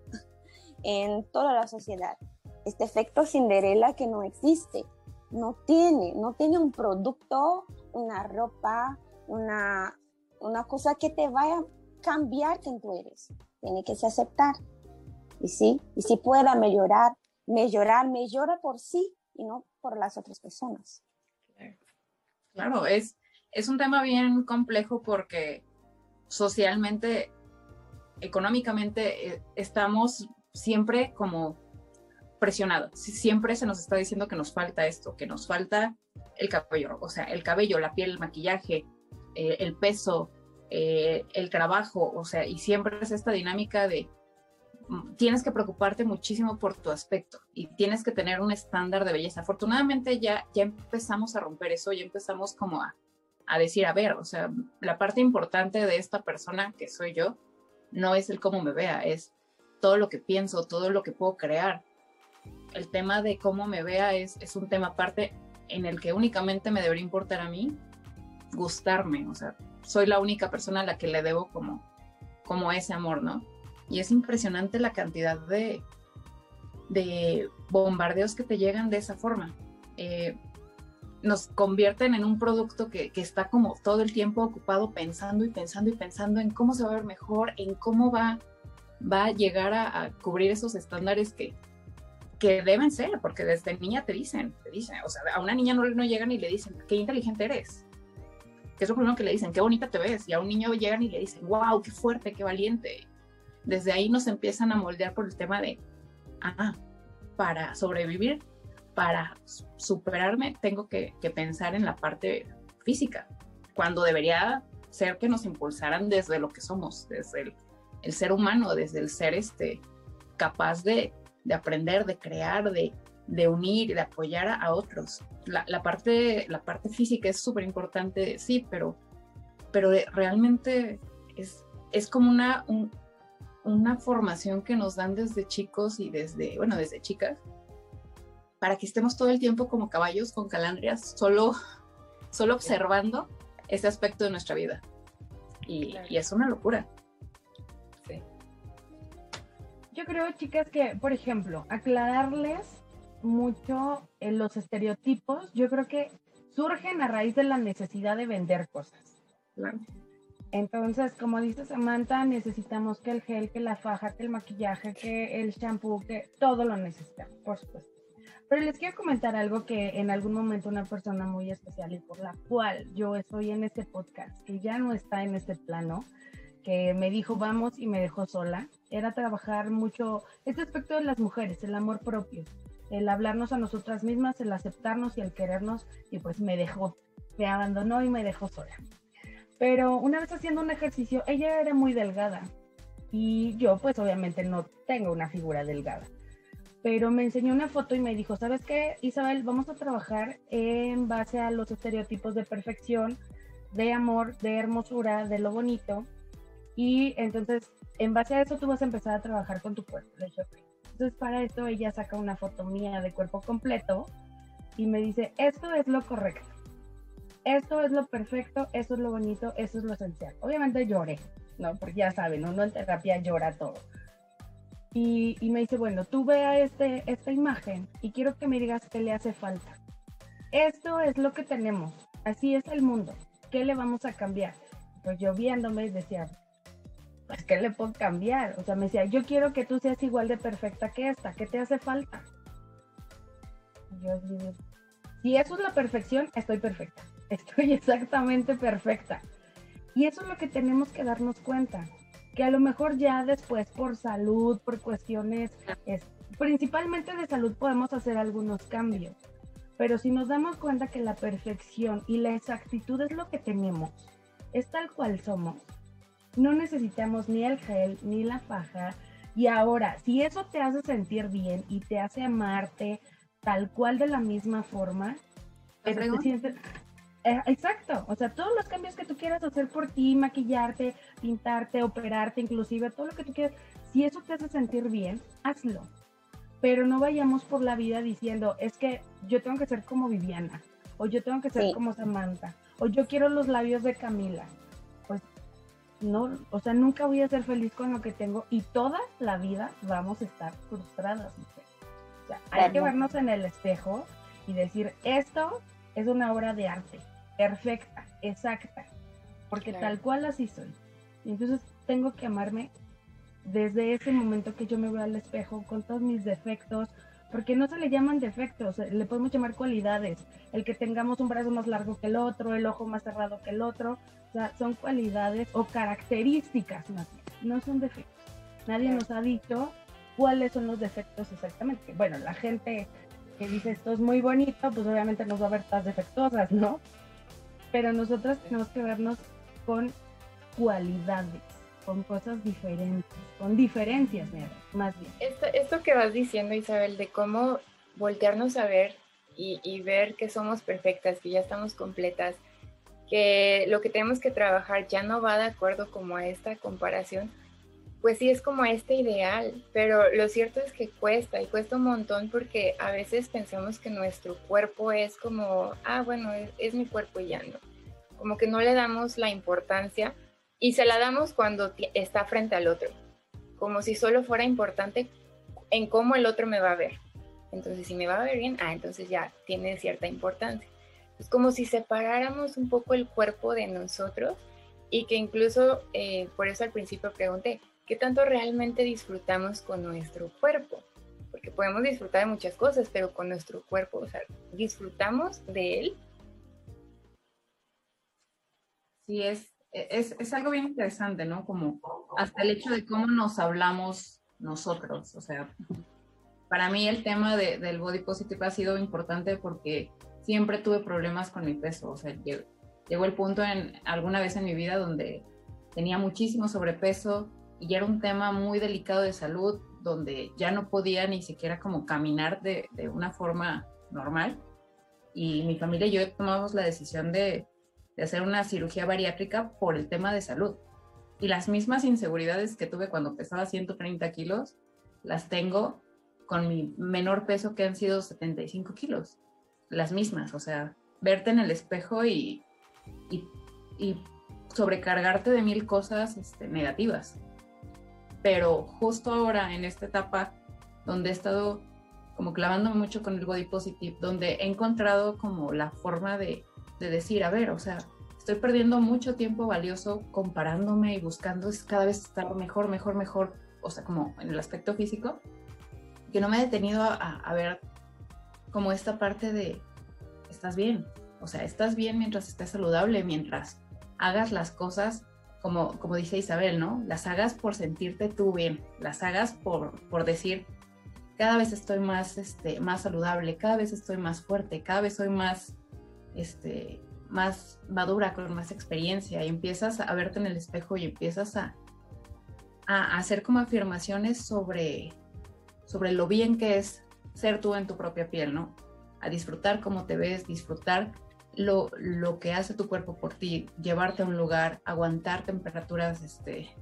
[0.82, 2.16] en toda la sociedad.
[2.64, 4.84] Este efecto Cinderella que no existe,
[5.30, 9.98] no tiene, no tiene un producto, una ropa, una,
[10.40, 11.66] una cosa que te vaya a
[12.02, 13.32] cambiar quien tú eres.
[13.60, 14.56] Tiene que ser aceptar.
[15.40, 17.12] Y sí, y si pueda mejorar,
[17.46, 21.02] mejorar, mejora por sí y no por las otras personas.
[22.52, 23.16] Claro, es,
[23.52, 25.62] es un tema bien complejo porque
[26.28, 27.30] socialmente,
[28.20, 31.60] económicamente, eh, estamos siempre como
[32.40, 32.98] presionados.
[32.98, 35.94] Siempre se nos está diciendo que nos falta esto, que nos falta
[36.36, 38.84] el cabello, o sea, el cabello, la piel, el maquillaje,
[39.34, 40.30] eh, el peso,
[40.70, 44.08] eh, el trabajo, o sea, y siempre es esta dinámica de
[44.88, 49.12] mm, tienes que preocuparte muchísimo por tu aspecto y tienes que tener un estándar de
[49.12, 49.42] belleza.
[49.42, 52.94] Afortunadamente ya, ya empezamos a romper eso, ya empezamos como a,
[53.46, 54.50] a decir, a ver, o sea,
[54.80, 57.36] la parte importante de esta persona que soy yo
[57.90, 59.32] no es el cómo me vea, es
[59.80, 61.82] todo lo que pienso, todo lo que puedo crear.
[62.72, 65.34] El tema de cómo me vea es, es un tema aparte
[65.68, 67.76] en el que únicamente me debería importar a mí
[68.52, 71.82] gustarme, o sea, soy la única persona a la que le debo como,
[72.44, 73.42] como ese amor, ¿no?
[73.88, 75.82] Y es impresionante la cantidad de,
[76.88, 79.54] de bombardeos que te llegan de esa forma.
[79.96, 80.38] Eh,
[81.22, 85.50] nos convierten en un producto que, que, está como todo el tiempo ocupado pensando y
[85.50, 88.40] pensando y pensando en cómo se va a ver mejor, en cómo va,
[89.00, 91.54] va a llegar a, cubrir esos estándares que,
[92.38, 95.74] que deben ser, porque desde niña te dicen, te dicen, o sea, a una niña
[95.74, 97.86] no, no llegan y le dicen, qué inteligente eres,
[98.76, 100.74] que es lo primero que le dicen, qué bonita te ves, y a un niño
[100.74, 103.06] llegan y le dicen, wow, qué fuerte, qué valiente.
[103.64, 105.78] Desde ahí nos empiezan a moldear por el tema de,
[106.40, 106.74] ah,
[107.36, 108.42] para sobrevivir
[108.94, 109.36] para
[109.76, 112.46] superarme tengo que, pensar en la parte
[112.84, 113.26] física,
[113.74, 117.54] cuando debería ser que nos impulsaran desde lo que somos, desde
[118.02, 119.80] el, ser humano, desde el ser este,
[120.36, 121.14] capaz de,
[121.52, 125.22] aprender, de crear, de, unir, de apoyar a, otros.
[125.46, 128.96] La, parte, la parte física es súper importante, sí, pero,
[129.72, 131.00] pero realmente
[131.36, 132.66] es, es como una,
[133.64, 137.38] una formación que nos dan desde chicos y desde, bueno, desde chicas,
[138.62, 141.52] para que estemos todo el tiempo como caballos con calandrias, solo,
[142.30, 143.28] solo observando
[143.66, 144.80] ese aspecto de nuestra vida.
[145.66, 146.86] Y, es una locura.
[148.06, 148.22] Sí.
[149.90, 152.60] Yo creo, chicas, que, por ejemplo, aclararles
[153.24, 156.12] mucho en los estereotipos, yo creo que
[156.54, 159.24] surgen a raíz de la necesidad de vender cosas.
[160.52, 165.40] Entonces, como dice Samantha, necesitamos que el gel, que la faja, que el maquillaje, que
[165.40, 167.91] el shampoo, que todo lo necesitamos, por supuesto.
[168.48, 172.18] Pero les quiero comentar algo que en algún momento una persona muy especial y por
[172.18, 176.04] la cual yo estoy en este podcast, que ya no está en este plano,
[176.62, 181.18] que me dijo vamos y me dejó sola, era trabajar mucho este aspecto de las
[181.18, 182.44] mujeres, el amor propio,
[182.90, 186.98] el hablarnos a nosotras mismas, el aceptarnos y el querernos, y pues me dejó,
[187.38, 188.74] me abandonó y me dejó sola.
[189.58, 192.42] Pero una vez haciendo un ejercicio, ella era muy delgada
[193.12, 196.06] y yo pues obviamente no tengo una figura delgada.
[196.82, 199.42] Pero me enseñó una foto y me dijo, ¿sabes qué, Isabel?
[199.44, 203.18] Vamos a trabajar en base a los estereotipos de perfección,
[203.72, 206.04] de amor, de hermosura, de lo bonito.
[206.74, 210.10] Y entonces, en base a eso, tú vas a empezar a trabajar con tu cuerpo.
[210.18, 214.06] Entonces, para esto, ella saca una foto mía de cuerpo completo
[214.76, 216.52] y me dice, esto es lo correcto
[217.44, 220.34] esto es lo perfecto, eso es lo bonito, eso es lo esencial.
[220.40, 221.18] Obviamente lloré,
[221.58, 221.76] ¿no?
[221.76, 223.74] Porque ya saben, uno en terapia llora todo.
[224.94, 229.00] Y, me dice, bueno, tú vea este, esta imagen y quiero que me digas qué
[229.00, 229.72] le hace falta.
[230.50, 233.14] Esto es lo que tenemos, así es el mundo,
[233.50, 234.54] ¿qué le vamos a cambiar?
[235.02, 236.26] Pues yo viéndome decía,
[237.26, 238.58] pues ¿qué le puedo cambiar?
[238.58, 241.46] O sea, me decía, yo quiero que tú seas igual de perfecta que esta, ¿qué
[241.46, 242.22] te hace falta?
[244.02, 244.52] Yo digo,
[245.22, 247.02] si eso es la perfección, estoy perfecta
[247.32, 249.22] estoy exactamente perfecta.
[249.94, 251.86] Y eso es lo que tenemos que darnos cuenta,
[252.34, 255.50] que a lo mejor ya después por salud, por cuestiones,
[256.38, 259.16] principalmente de salud podemos hacer algunos cambios,
[259.76, 263.90] pero si nos damos cuenta que la perfección y la exactitud es lo que tenemos,
[264.52, 265.56] es tal cual somos,
[266.36, 268.94] no necesitamos ni el gel ni la faja.
[269.34, 273.00] Y ahora, si eso te hace sentir bien y te hace amarte
[273.40, 275.16] tal cual de la misma forma,
[275.82, 276.54] te sientes,
[277.24, 282.40] exacto, o sea, todos los cambios que tú quieras hacer por ti, maquillarte, pintarte, operarte,
[282.40, 283.56] inclusive todo lo que tú quieras,
[283.92, 285.82] si eso te hace sentir bien, hazlo.
[286.60, 290.62] Pero no vayamos por la vida diciendo, es que yo tengo que ser como Viviana,
[290.96, 294.44] o yo tengo que ser como Samantha, o yo quiero los labios de Camila.
[295.06, 295.22] Pues
[296.00, 299.38] no, o sea, nunca voy a ser feliz con lo que tengo y toda la
[299.38, 301.32] vida vamos a estar frustradas.
[302.24, 304.06] O sea, hay que vernos en el espejo
[304.46, 305.60] y decir, esto
[305.94, 307.00] es una obra de arte
[307.48, 308.84] perfecta, exacta,
[309.50, 310.72] porque tal cual así soy.
[311.24, 312.70] Y entonces tengo que amarme
[313.44, 316.88] desde ese momento que yo me veo al espejo con todos mis defectos,
[317.30, 320.18] porque no se le llaman defectos, le podemos llamar cualidades.
[320.52, 323.50] El que tengamos un brazo más largo que el otro, el ojo más cerrado que
[323.50, 327.08] el otro, o sea, son cualidades o características más
[327.44, 328.12] no son defectos.
[328.66, 329.72] Nadie nos ha dicho
[330.16, 331.92] cuáles son los defectos exactamente.
[331.94, 332.86] Bueno, la gente
[333.38, 336.80] que dice esto es muy bonito, pues obviamente nos va a ver todas defectuosas, ¿no?
[337.72, 339.18] Pero nosotros tenemos que vernos
[339.66, 339.92] con
[340.56, 341.40] cualidades,
[341.84, 344.28] con cosas diferentes, con diferencias,
[344.72, 345.12] más bien.
[345.18, 347.58] Esto, esto que vas diciendo, Isabel, de cómo
[347.96, 348.94] voltearnos a ver
[349.36, 352.36] y, y ver que somos perfectas, que ya estamos completas,
[353.08, 357.30] que lo que tenemos que trabajar ya no va de acuerdo como a esta comparación,
[358.02, 361.84] pues sí es como este ideal, pero lo cierto es que cuesta y cuesta un
[361.84, 367.20] montón porque a veces pensamos que nuestro cuerpo es como, ah, bueno, es, mi cuerpo
[367.20, 367.58] y ya no.
[368.18, 370.14] Como que no le damos la importancia
[370.58, 372.88] y se la damos cuando está frente al otro,
[373.56, 375.06] como si solo fuera importante
[375.70, 376.98] en cómo el otro me va a ver.
[377.52, 380.68] Entonces, si me va a ver bien, ah, entonces ya tiene cierta importancia.
[381.20, 384.36] Es como si separáramos un poco el cuerpo de nosotros
[384.90, 390.30] y que incluso, eh, por eso al principio pregunté, qué tanto realmente disfrutamos con nuestro
[390.40, 390.82] cuerpo.
[391.30, 394.20] Porque podemos disfrutar de muchas cosas, pero con nuestro cuerpo, o sea,
[394.52, 395.96] disfrutamos de él.
[399.06, 401.44] Sí, es, es, es algo bien interesante, ¿no?
[401.44, 401.80] Como
[402.16, 405.14] hasta el hecho de cómo nos hablamos nosotros.
[405.14, 405.54] O sea,
[406.48, 409.90] para mí el tema de, del body positive ha sido importante porque
[410.20, 411.90] siempre tuve problemas con mi peso.
[411.90, 412.44] O sea, llegó,
[412.88, 415.24] llegó el punto en alguna vez en mi vida donde
[415.74, 417.30] tenía muchísimo sobrepeso,
[417.62, 421.86] y era un tema muy delicado de salud donde ya no podía ni siquiera como
[421.86, 424.40] caminar de, de una forma normal
[425.14, 427.46] y mi familia y yo tomamos la decisión de,
[427.96, 430.56] de, hacer una cirugía bariátrica por el tema de salud.
[431.20, 434.56] Y las mismas inseguridades que tuve cuando pesaba 130 kilos,
[435.04, 435.80] las tengo
[436.26, 439.18] con mi menor peso que han sido 75 kilos.
[439.68, 442.42] Las mismas, o sea, verte en el espejo y,
[443.10, 443.24] y,
[443.78, 444.02] y
[444.52, 447.20] sobrecargarte de mil cosas este, negativas
[448.22, 450.32] pero justo ahora en esta etapa
[450.86, 451.60] donde he estado
[452.16, 456.44] como clavándome mucho con el body positive, donde he encontrado como la forma de,
[456.78, 457.78] de decir, a ver, o sea,
[458.18, 463.32] estoy perdiendo mucho tiempo valioso comparándome y buscando cada vez estar mejor, mejor, mejor,
[463.62, 465.20] o sea, como en el aspecto físico,
[466.12, 467.60] que no me he detenido a, a ver
[468.50, 469.60] como esta parte de,
[470.28, 470.86] estás bien,
[471.20, 473.62] o sea, estás bien mientras estés saludable, mientras
[473.98, 475.06] hagas las cosas
[475.42, 476.82] como, como dice Isabel, ¿no?
[476.86, 480.46] Las hagas por sentirte tú bien, las hagas por, por decir,
[481.18, 485.08] cada vez estoy más, este, más saludable, cada vez estoy más fuerte, cada vez soy
[485.08, 485.54] más,
[486.14, 491.36] este, más madura, con más experiencia y empiezas a verte en el espejo y empiezas
[491.36, 491.56] a,
[492.66, 494.94] a hacer como afirmaciones sobre,
[495.66, 496.82] sobre lo bien que es
[497.14, 498.54] ser tú en tu propia piel, ¿no?
[499.00, 500.92] A disfrutar cómo te ves, disfrutar
[501.34, 506.54] lo, lo que hace tu cuerpo por ti, llevarte a un lugar, aguantar temperaturas este,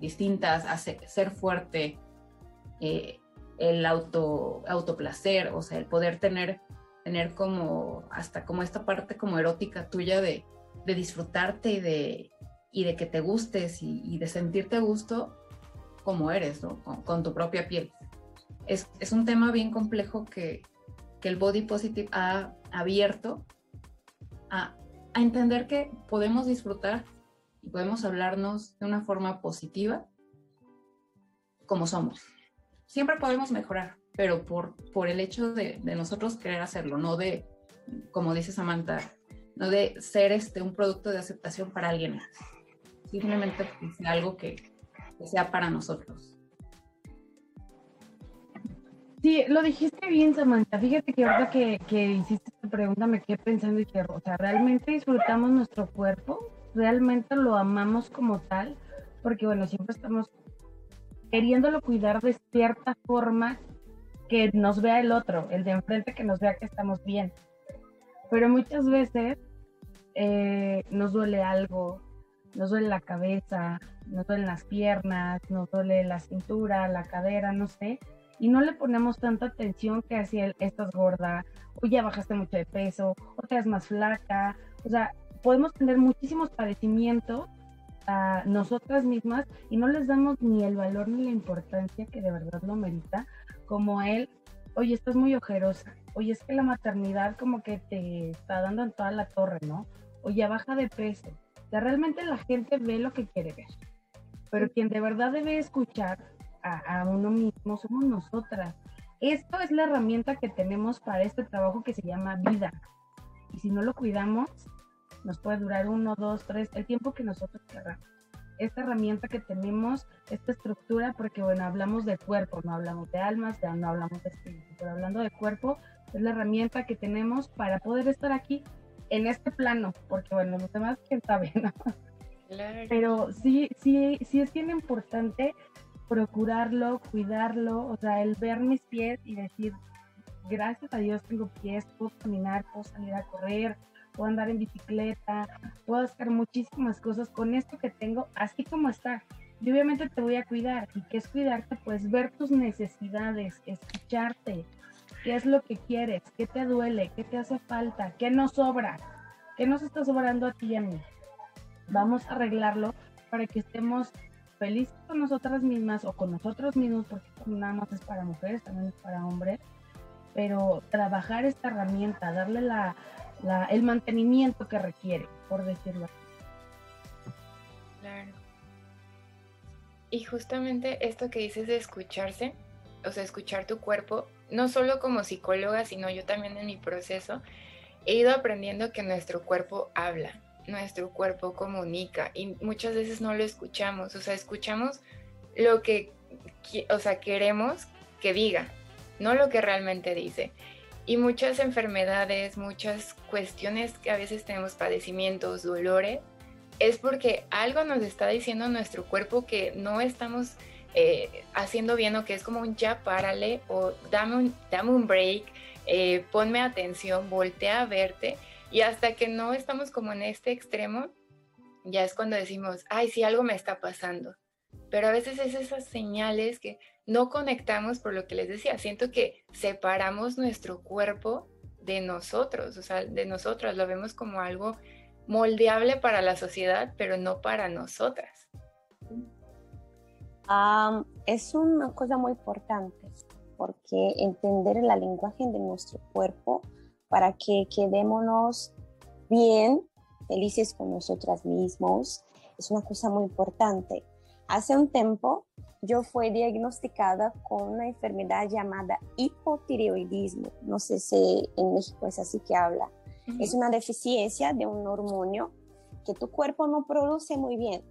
[0.00, 1.98] distintas, hacer, ser fuerte,
[2.80, 3.18] eh,
[3.58, 6.60] el auto, autoplacer, o sea, el poder tener,
[7.04, 10.44] tener como hasta como esta parte como erótica tuya de,
[10.86, 12.30] de disfrutarte y de,
[12.72, 15.36] y de que te gustes y, de sentirte gusto
[16.04, 16.82] como eres, ¿no?
[17.04, 17.92] Con, tu propia piel.
[18.66, 20.62] Es, es, un tema bien complejo que,
[21.20, 23.44] que el body positive ha abierto
[24.50, 24.76] a,
[25.14, 27.04] a entender que podemos disfrutar
[27.62, 30.06] y podemos hablarnos de una forma positiva
[31.66, 32.24] como somos
[32.90, 37.46] siempre podemos mejorar, pero por, por el hecho de, de, nosotros querer hacerlo, no de,
[38.10, 38.98] como dice Samantha,
[39.54, 42.28] no de ser este, un producto de aceptación para alguien más.
[43.08, 44.56] Simplemente sea algo que,
[45.18, 46.36] que sea para nosotros.
[49.30, 50.80] Sí, lo dijiste bien, Samantha.
[50.80, 54.36] Fíjate que ahora que, que hiciste esta pregunta me quedé pensando y que, o sea,
[54.36, 56.50] ¿realmente disfrutamos nuestro cuerpo?
[56.74, 58.76] ¿Realmente lo amamos como tal?
[59.22, 60.32] Porque, bueno, siempre estamos
[61.30, 63.60] queriéndolo cuidar de cierta forma
[64.28, 67.32] que nos vea el otro, el de enfrente que nos vea que estamos bien.
[68.32, 69.38] Pero muchas veces
[70.16, 72.02] eh, nos duele algo,
[72.56, 77.68] nos duele la cabeza, nos duelen las piernas, nos duele la cintura, la cadera, no
[77.68, 78.00] sé,
[78.40, 82.56] y no le ponemos tanta atención que así el, estás gorda, o ya bajaste mucho
[82.56, 87.46] de peso, o te más flaca, o sea, podemos tener muchísimos padecimientos
[88.06, 92.32] a nosotras mismas y no les damos ni el valor ni la importancia que de
[92.32, 93.26] verdad lo merita,
[93.66, 94.28] como él,
[94.74, 98.92] oye, estás muy ojerosa, oye, es que la maternidad como que te está dando en
[98.92, 99.86] toda la torre, ¿no?
[100.22, 101.28] Oye, baja de peso.
[101.28, 103.68] O sea, realmente la gente ve lo que quiere ver,
[104.50, 106.18] pero quien de verdad debe escuchar
[106.62, 108.74] a, a uno mismo somos nosotras.
[109.20, 112.72] Esto es la herramienta que tenemos para este trabajo que se llama vida.
[113.52, 114.50] Y si no lo cuidamos,
[115.24, 118.06] nos puede durar uno, dos, tres, el tiempo que nosotros queramos.
[118.58, 123.58] Esta herramienta que tenemos, esta estructura, porque bueno, hablamos de cuerpo, no hablamos de almas,
[123.62, 125.78] no hablamos de espíritu, pero hablando de cuerpo,
[126.12, 128.62] es la herramienta que tenemos para poder estar aquí
[129.08, 131.72] en este plano, porque bueno, los demás, quién sabe, ¿no?
[132.88, 135.54] Pero sí, sí, sí es bien importante
[136.10, 139.72] procurarlo, cuidarlo, o sea, el ver mis pies y decir,
[140.50, 143.76] gracias a Dios tengo pies, puedo caminar, puedo salir a correr,
[144.12, 145.46] puedo andar en bicicleta,
[145.86, 149.22] puedo hacer muchísimas cosas con esto que tengo, así como está.
[149.60, 150.88] Y obviamente te voy a cuidar.
[150.96, 151.76] ¿Y qué es cuidarte?
[151.84, 154.64] Pues ver tus necesidades, escucharte,
[155.22, 158.96] qué es lo que quieres, qué te duele, qué te hace falta, qué nos sobra,
[159.56, 161.00] qué nos está sobrando a ti y a mí.
[161.86, 162.96] Vamos a arreglarlo
[163.30, 164.10] para que estemos
[164.60, 168.88] felices con nosotras mismas o con nosotros mismos, porque nada más es para mujeres, también
[168.88, 169.58] es para hombres,
[170.34, 172.94] pero trabajar esta herramienta, darle la,
[173.70, 176.14] el mantenimiento que requiere, por decirlo así.
[178.02, 178.30] Claro.
[180.10, 182.52] Y justamente esto que dices de escucharse,
[183.06, 187.40] o sea, escuchar tu cuerpo, no solo como psicóloga, sino yo también en mi proceso,
[188.04, 190.32] he ido aprendiendo que nuestro cuerpo habla,
[190.70, 195.00] nuestro cuerpo comunica y muchas veces no lo escuchamos, o sea, escuchamos
[195.56, 196.12] lo que,
[196.88, 197.86] o sea, queremos
[198.20, 198.68] que diga,
[199.18, 200.52] no lo que realmente dice.
[201.06, 206.20] Y muchas enfermedades, muchas cuestiones que a veces tenemos padecimientos, dolores,
[206.78, 210.52] es porque algo nos está diciendo nuestro cuerpo que no estamos
[210.94, 215.06] eh, haciendo bien o que es como un ya párale o dame un, dame un
[215.06, 215.44] break,
[215.86, 218.38] eh, ponme atención, voltea a verte
[218.70, 221.08] y hasta que no estamos como en este extremo,
[221.84, 224.34] ya es cuando decimos, ay, sí, algo me está pasando.
[224.90, 228.78] Pero a veces es esas señales que no conectamos por lo que les decía.
[228.78, 231.48] Siento que separamos nuestro cuerpo
[231.82, 233.76] de nosotros, o sea, de nosotras.
[233.76, 234.76] Lo vemos como algo
[235.26, 238.48] moldeable para la sociedad, pero no para nosotras.
[241.26, 242.96] es una cosa muy importante
[243.56, 246.62] porque entender el lenguaje de nuestro cuerpo
[247.10, 248.72] para que quedémonos
[249.28, 249.82] bien,
[250.26, 252.24] felices con nosotras mismos,
[252.56, 254.02] es una cosa muy importante.
[254.48, 255.44] Hace un tiempo
[255.82, 260.50] yo fui diagnosticada con una enfermedad llamada hipotireoidismo.
[260.62, 262.90] No sé si en México es así que habla.
[263.38, 265.52] Es una deficiencia de un hormonio
[266.04, 267.82] que tu cuerpo no produce muy bien.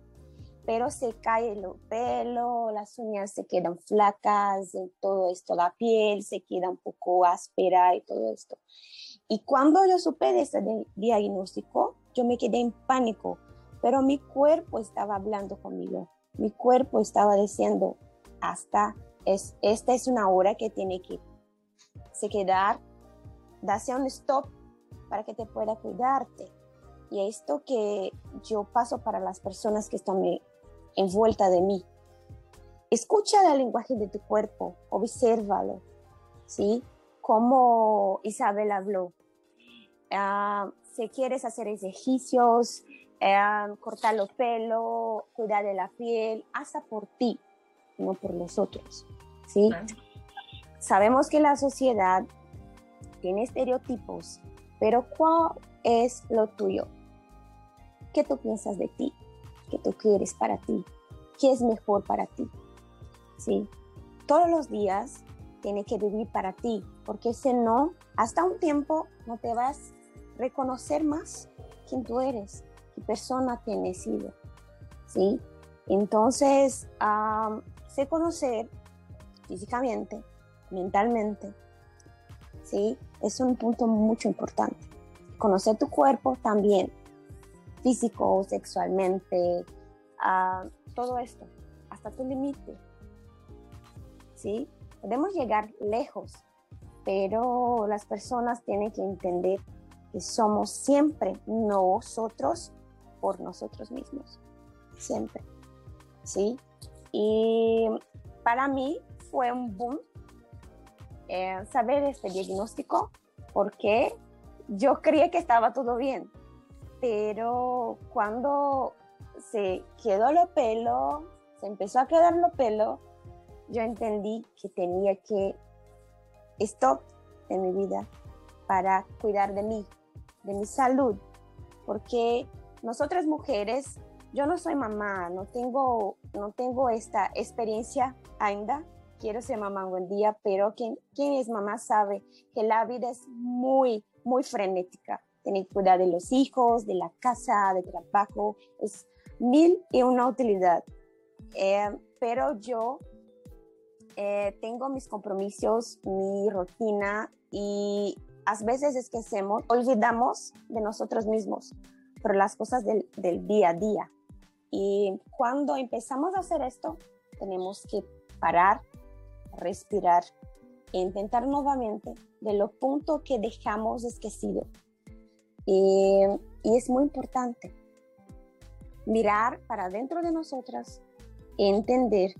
[0.70, 6.42] pero se cae el pelo, las uñas se quedan flacas, todo esto, la piel se
[6.42, 8.56] queda un poco áspera y todo esto.
[9.30, 10.60] Y cuando yo supe de ese
[10.96, 13.38] diagnóstico, yo me quedé en pánico,
[13.82, 16.10] pero mi cuerpo estaba hablando conmigo.
[16.34, 17.98] Mi cuerpo estaba diciendo,
[18.42, 21.20] hasta es, esta es una hora que tiene que
[22.12, 22.80] se quedar,
[23.62, 24.50] darse un stop
[25.10, 26.52] para que te pueda cuidarte.
[27.12, 28.12] Y esto que
[28.44, 30.24] yo paso para las personas que están
[30.96, 31.86] envueltas de mí.
[32.90, 35.82] Escucha el lenguaje de tu cuerpo, obsérvalo,
[36.48, 36.84] ¿sí?
[37.22, 39.14] Como Isabel habló.
[40.12, 42.84] Ah, si quieres hacer ejercicios,
[43.20, 43.38] eh,
[43.80, 47.40] cortar los pelos, cuidar de la piel, hasta por ti,
[47.98, 49.06] no por los otros,
[49.48, 49.70] ¿sí?
[50.80, 52.24] Sabemos que la sociedad
[53.22, 54.40] tiene estereotipos,
[54.80, 55.52] pero ¿cuál
[55.84, 56.88] es lo tuyo?
[58.14, 59.14] ¿Qué tú piensas de ti?
[59.70, 60.84] ¿Qué tú quieres para ti?
[61.40, 62.50] ¿Qué es mejor para ti?
[63.38, 63.70] ¿Sí?
[64.26, 65.24] Todos los días
[65.62, 69.94] tiene que vivir para ti, porque si no, hasta un tiempo no te vas
[70.40, 71.50] reconocer más
[71.88, 72.64] quién tú eres,
[72.96, 74.34] qué persona tienes sido.
[75.06, 75.40] ¿Sí?
[75.88, 76.88] Entonces,
[77.88, 78.70] sé conocer
[79.48, 80.24] físicamente,
[80.70, 81.52] mentalmente,
[82.64, 82.96] ¿sí?
[83.22, 84.78] Es un punto mucho importante.
[85.40, 86.92] Conocer tu cuerpo también,
[87.82, 89.66] físico, sexualmente,
[90.94, 91.48] todo esto,
[91.90, 92.78] hasta tu límite,
[94.36, 94.70] ¿sí?
[95.02, 96.34] Podemos llegar lejos,
[97.04, 99.60] pero las personas tienen que entender
[100.12, 102.72] que somos siempre nosotros
[103.22, 104.40] por nosotros mismos,
[104.98, 105.44] siempre,
[106.24, 106.58] ¿sí?
[107.12, 107.90] Y
[108.44, 109.00] para mí
[109.32, 110.00] fue un boom
[111.28, 113.12] eh, saber este diagnóstico
[113.54, 114.16] porque
[114.68, 116.32] yo creía que estaba todo bien,
[117.02, 118.94] pero cuando
[119.52, 121.24] se quedó el pelo,
[121.60, 123.00] se empezó a quedar el pelo,
[123.70, 125.56] yo entendí que tenía que
[126.60, 127.02] stop
[127.50, 128.08] en mi vida
[128.68, 129.86] para cuidar de mí,
[130.44, 131.16] de mi salud,
[131.86, 132.48] porque
[132.82, 134.00] nosotras mujeres,
[134.34, 138.86] yo no soy mamá, no tengo, no tengo esta experiencia ainda,
[139.20, 142.24] quiero ser mamá un día, pero quien, quien es mamá sabe
[142.54, 145.22] que la vida es muy, muy frenética.
[145.44, 149.08] Tener que cuidar de los hijos, de la casa, de trabajo, es
[149.40, 150.84] mil y una utilidad.
[151.56, 153.00] Eh, pero yo
[154.16, 159.20] eh, tengo mis compromisos, mi rutina y a veces es que
[159.68, 161.74] olvidamos de nosotros mismos
[162.22, 164.12] por las cosas del, del día a día.
[164.72, 166.98] Y cuando empezamos a hacer esto,
[167.40, 168.04] tenemos que
[168.40, 168.82] parar,
[169.54, 170.24] respirar
[170.94, 174.68] e intentar nuevamente de lo punto que dejamos esquecido.
[175.66, 176.24] Y,
[176.64, 177.74] y es muy importante
[179.06, 181.02] mirar para dentro de nosotras
[181.58, 182.34] e entender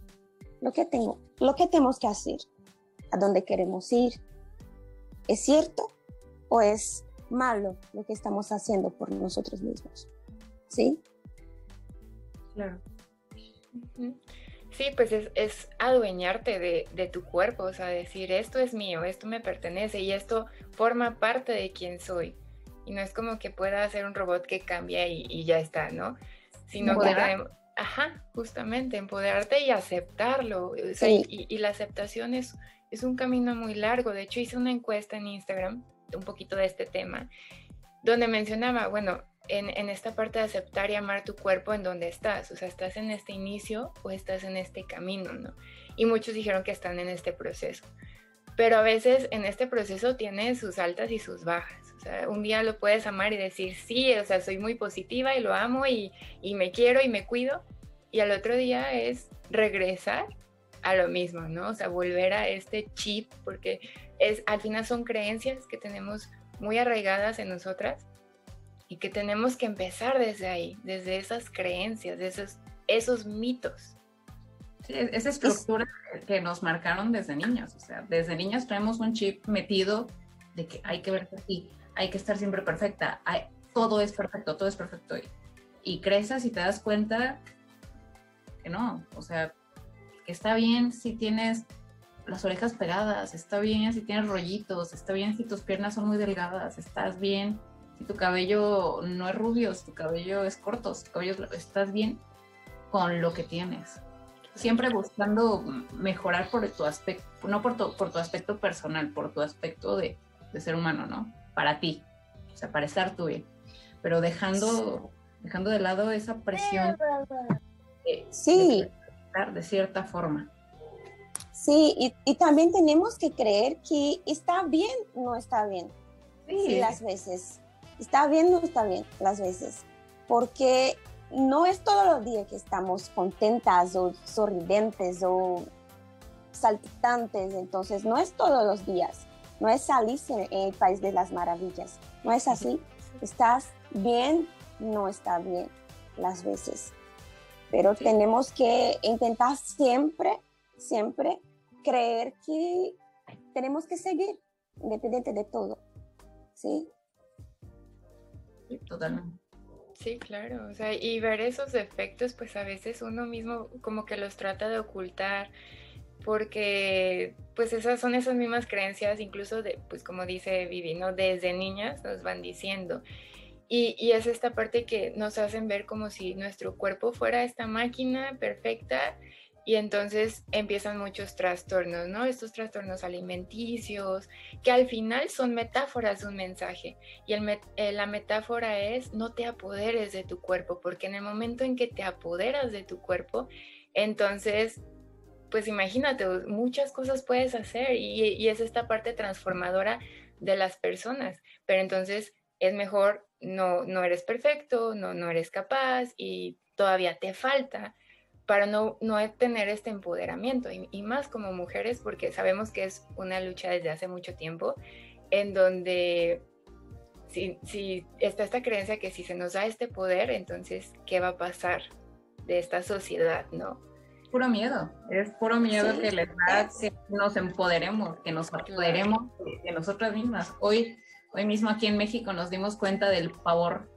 [0.62, 2.40] lo que tengo, lo que tenemos que hacer,
[3.12, 4.14] a dónde queremos ir.
[5.30, 5.92] ¿Es cierto
[6.50, 10.10] o es malo lo que estamos haciendo por nosotros mismos?
[10.70, 11.00] ¿Sí?
[12.56, 12.82] Claro.
[14.72, 19.40] Sí, pues es, adueñarte de, tu cuerpo, o sea, decir, esto es mío, esto me
[19.40, 22.36] pertenece y esto forma parte de quien soy.
[22.88, 26.18] Y no es como que pueda ser un robot que cambia y, ya está, ¿no?
[26.66, 27.16] Sino que,
[27.76, 30.74] ajá, justamente, empoderarte y aceptarlo.
[30.76, 32.56] y, la aceptación es,
[32.92, 34.12] es un camino muy largo.
[34.12, 37.30] De hecho, hice una encuesta en Instagram, un poquito de este tema,
[38.04, 42.52] donde mencionaba, bueno, en, esta parte de aceptar y amar tu cuerpo en donde estás.
[42.52, 45.56] O sea, estás en este inicio o estás en este camino, ¿no?
[45.96, 47.84] Y muchos dijeron que están en este proceso.
[48.56, 51.94] Pero a veces en este proceso tiene sus altas y sus bajas.
[51.98, 55.36] O sea, un día lo puedes amar y decir, sí, o sea, soy muy positiva
[55.36, 57.64] y lo amo y, y me quiero y me cuido.
[58.12, 60.26] Y al otro día es regresar
[60.84, 61.70] a lo mismo, ¿no?
[61.70, 63.80] O sea, volver a este chip, porque
[64.20, 68.06] es, al final son creencias que tenemos muy arraigadas en nosotras
[68.88, 73.96] y que tenemos que empezar desde ahí, desde esas creencias, de esos, esos mitos.
[74.86, 75.88] Sí, esa estructura
[76.26, 80.08] que nos marcaron desde niños, o sea, desde niños traemos un chip metido
[80.56, 84.58] de que hay que verse así, hay que estar siempre perfecta, hay, todo es perfecto,
[84.58, 85.18] todo es perfecto.
[85.18, 85.24] Y,
[85.84, 87.40] y creces y te das cuenta
[88.64, 89.54] que no, o sea,
[90.30, 91.66] que está bien si tienes
[92.28, 96.18] las orejas pegadas, está bien si tienes rollitos, está bien si tus piernas son muy
[96.18, 97.60] delgadas, estás bien
[97.98, 101.92] si tu cabello no es rubio, si tu cabello es corto, si tu cabello estás
[101.92, 102.20] bien
[102.92, 104.02] con lo que tienes.
[104.54, 105.64] Siempre buscando
[105.96, 110.16] mejorar por tu aspecto, no por tu, por tu aspecto personal, por tu aspecto de,
[110.54, 111.34] de ser humano, ¿no?
[111.56, 112.04] Para ti,
[112.54, 113.46] o sea, para estar tú bien.
[114.04, 115.10] Pero dejando,
[115.42, 116.96] dejando de lado esa presión
[118.30, 118.82] sí.
[118.82, 118.92] de
[119.62, 120.50] cierta forma.
[121.52, 125.92] Sí, y, y, también tenemos que creer que está bien, no está bien.
[126.48, 126.80] Sí.
[126.80, 127.60] las veces.
[128.00, 129.84] Está bien, no está bien, las veces.
[130.28, 130.96] Porque
[131.32, 135.64] no es todos los días que estamos contentas o sorridentes o
[136.52, 139.28] saltitantes, entonces no es todos los días,
[139.60, 142.82] no es Alice en el País de las Maravillas, no es así.
[143.22, 144.48] Estás bien,
[144.80, 145.70] no está bien
[146.18, 146.94] las veces.
[147.72, 150.32] Pero tenemos que intentar siempre,
[150.78, 151.40] siempre
[151.84, 152.96] creer que
[153.54, 154.40] tenemos que seguir,
[154.82, 155.78] independiente de todo.
[156.54, 156.90] ¿Sí?
[158.68, 159.38] Sí, totalmente.
[159.94, 164.16] Sí, claro, o sea, y ver esos defectos, pues a veces uno mismo como que
[164.16, 165.52] los trata de ocultar,
[166.24, 171.12] porque pues esas son esas mismas creencias, incluso de, pues como dice Vivi, ¿no?
[171.12, 173.04] Desde niñas nos van diciendo.
[173.72, 178.36] Y, es esta parte que nos hacen ver como si nuestro cuerpo fuera esta máquina
[178.40, 179.16] perfecta
[179.64, 182.26] y entonces empiezan muchos trastornos, ¿no?
[182.26, 184.28] Estos trastornos alimenticios,
[184.64, 186.98] que al final son metáforas de un mensaje.
[187.28, 191.22] Y el eh, la metáfora es no te apoderes de tu cuerpo, porque en el
[191.22, 193.50] momento en que te apoderas de tu cuerpo,
[193.94, 194.82] entonces,
[195.52, 200.00] pues imagínate, muchas cosas puedes hacer y es esta parte transformadora
[200.40, 201.44] de las personas.
[201.68, 207.34] Pero entonces es mejor, no, no eres perfecto, no, no eres capaz y todavía te
[207.34, 207.96] falta
[208.46, 213.40] para no, no tener este empoderamiento y, más como mujeres porque sabemos que es una
[213.42, 214.74] lucha desde hace mucho tiempo
[215.30, 216.42] en donde
[217.28, 221.28] si, si, está esta creencia que si se nos da este poder, entonces, ¿qué va
[221.28, 221.84] a pasar
[222.46, 223.80] de esta sociedad, no?
[224.32, 229.32] Puro miedo, es puro miedo que les da que nos empoderemos, que nos empoderemos
[229.64, 230.54] de nosotras mismas.
[230.60, 230.98] Hoy,
[231.32, 233.90] hoy mismo aquí en México nos dimos cuenta del pavor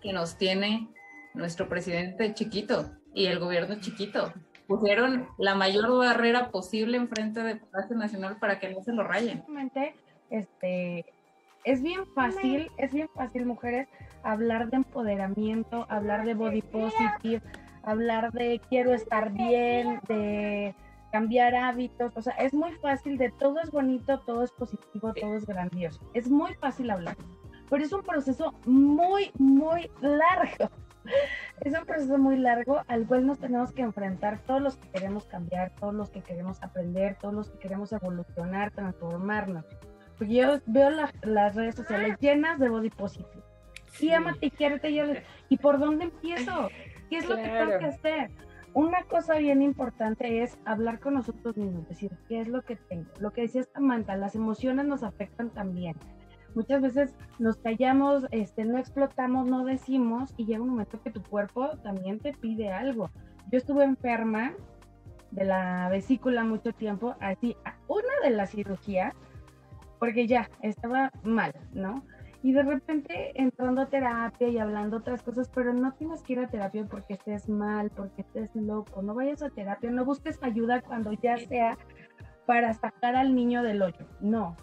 [0.00, 0.88] que nos tiene
[1.34, 4.32] nuestro presidente chiquito, y el gobierno chiquito.
[4.66, 9.44] Pusieron la mayor barrera posible enfrente de Palacio Nacional para que no se lo rayen.
[10.30, 11.04] Este,
[11.64, 13.88] es bien fácil, es bien fácil, mujeres,
[14.22, 17.42] hablar de empoderamiento, hablar de body positive,
[17.82, 20.74] hablar de quiero estar bien, de
[21.12, 25.36] cambiar hábitos, o sea, es muy fácil de todo es bonito, todo es positivo, todo
[25.36, 26.00] es grandioso.
[26.14, 27.16] Es muy fácil hablar,
[27.70, 30.70] pero es un proceso muy, muy largo
[31.60, 35.24] es un proceso muy largo al cual nos tenemos que enfrentar todos los que queremos
[35.26, 39.64] cambiar, todos los que queremos aprender, todos los que queremos evolucionar, transformarnos.
[40.18, 43.42] Porque yo veo las redes sociales llenas de body positive.
[43.92, 44.94] Sí, amate quiérete.
[44.94, 45.04] Yo
[45.48, 46.68] ¿Y por dónde empiezo?
[47.10, 48.30] ¿Qué es lo que tengo que hacer?
[48.74, 53.10] Una cosa bien importante es hablar con nosotros mismos, decir, ¿qué es lo que tengo?
[53.20, 55.96] Lo que decía Samantha, las emociones nos afectan también
[56.54, 61.22] muchas veces nos callamos, este, no explotamos, no decimos y llega un momento que tu
[61.22, 63.10] cuerpo también te pide algo.
[63.50, 64.52] Yo estuve enferma
[65.30, 67.56] de la vesícula mucho tiempo, así,
[67.88, 69.14] una de las cirugías,
[69.98, 72.04] porque ya estaba mal, ¿no?
[72.42, 76.40] Y de repente entrando a terapia y hablando otras cosas, pero no tienes que ir
[76.40, 80.82] a terapia porque estés mal, porque estés loco, no vayas a terapia, no busques ayuda
[80.82, 81.78] cuando ya sea
[82.46, 84.56] para sacar al niño del hoyo, no,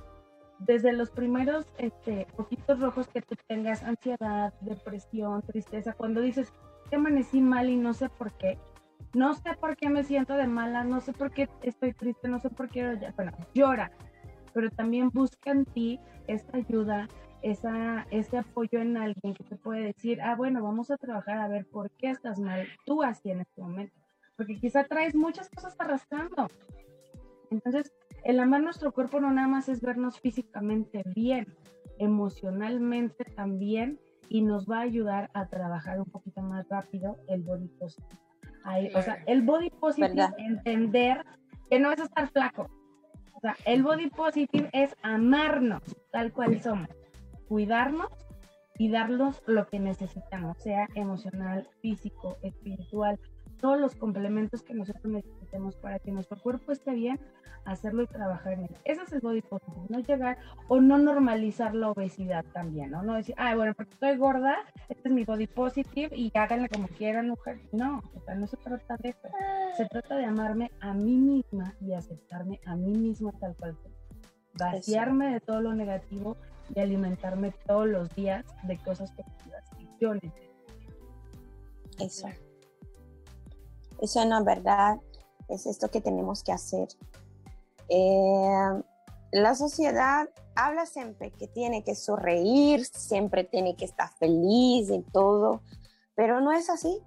[0.60, 6.52] desde los primeros este, poquitos rojos que tú tengas, ansiedad, depresión, tristeza, cuando dices
[6.90, 8.58] que amanecí mal y no sé por qué,
[9.14, 12.40] no sé por qué me siento de mala, no sé por qué estoy triste, no
[12.40, 13.92] sé por qué, bueno, llora,
[14.54, 17.08] pero también busca en ti esta ayuda,
[17.42, 21.48] esa, ese apoyo en alguien que te puede decir, ah, bueno, vamos a trabajar a
[21.48, 23.96] ver por qué estás mal tú así en este momento,
[24.36, 26.48] porque quizá traes muchas cosas arrastrando.
[27.52, 31.48] Entonces, el amar nuestro cuerpo no nada más es vernos físicamente bien,
[31.98, 37.68] emocionalmente también y nos va a ayudar a trabajar un poquito más rápido el body
[37.68, 38.20] positive.
[38.96, 41.26] o sea, el body positive, entender
[41.70, 42.70] que no es estar flaco.
[43.34, 45.82] O sea, el body positive es amarnos
[46.12, 46.90] tal cual somos,
[47.50, 48.08] cuidarnos
[48.78, 53.20] y darnos lo que necesitamos, sea emocional, físico, espiritual,
[53.60, 57.20] todos los complementos que nosotros necesitemos para que nuestro cuerpo esté bien,
[57.66, 58.78] hacerlo y trabajar en él.
[58.86, 60.38] Ese es el body positive, no llegar
[60.70, 63.04] o no normalizar la obesidad también, ¿no?
[63.04, 64.56] No decir, ay, bueno, porque estoy gorda,
[64.88, 67.60] este es mi body positive y háganle como quieran, mujer.
[67.74, 69.28] No, o sea, no se trata de eso.
[69.76, 73.76] Se trata de amarme a mí misma y aceptarme a mí misma tal cual.
[74.58, 76.38] Vaciarme de todo lo negativo
[76.76, 80.50] y alimentarme todos los días de cosas positivas que yo necesito.
[82.00, 82.28] Eso.
[84.02, 84.98] Eso no es verdad,
[85.50, 86.88] es esto que tenemos que hacer.
[87.90, 88.82] Eh,
[89.32, 95.62] la sociedad habla siempre que tiene que sonreír, siempre tiene que estar feliz y todo,
[96.16, 97.02] pero no es así.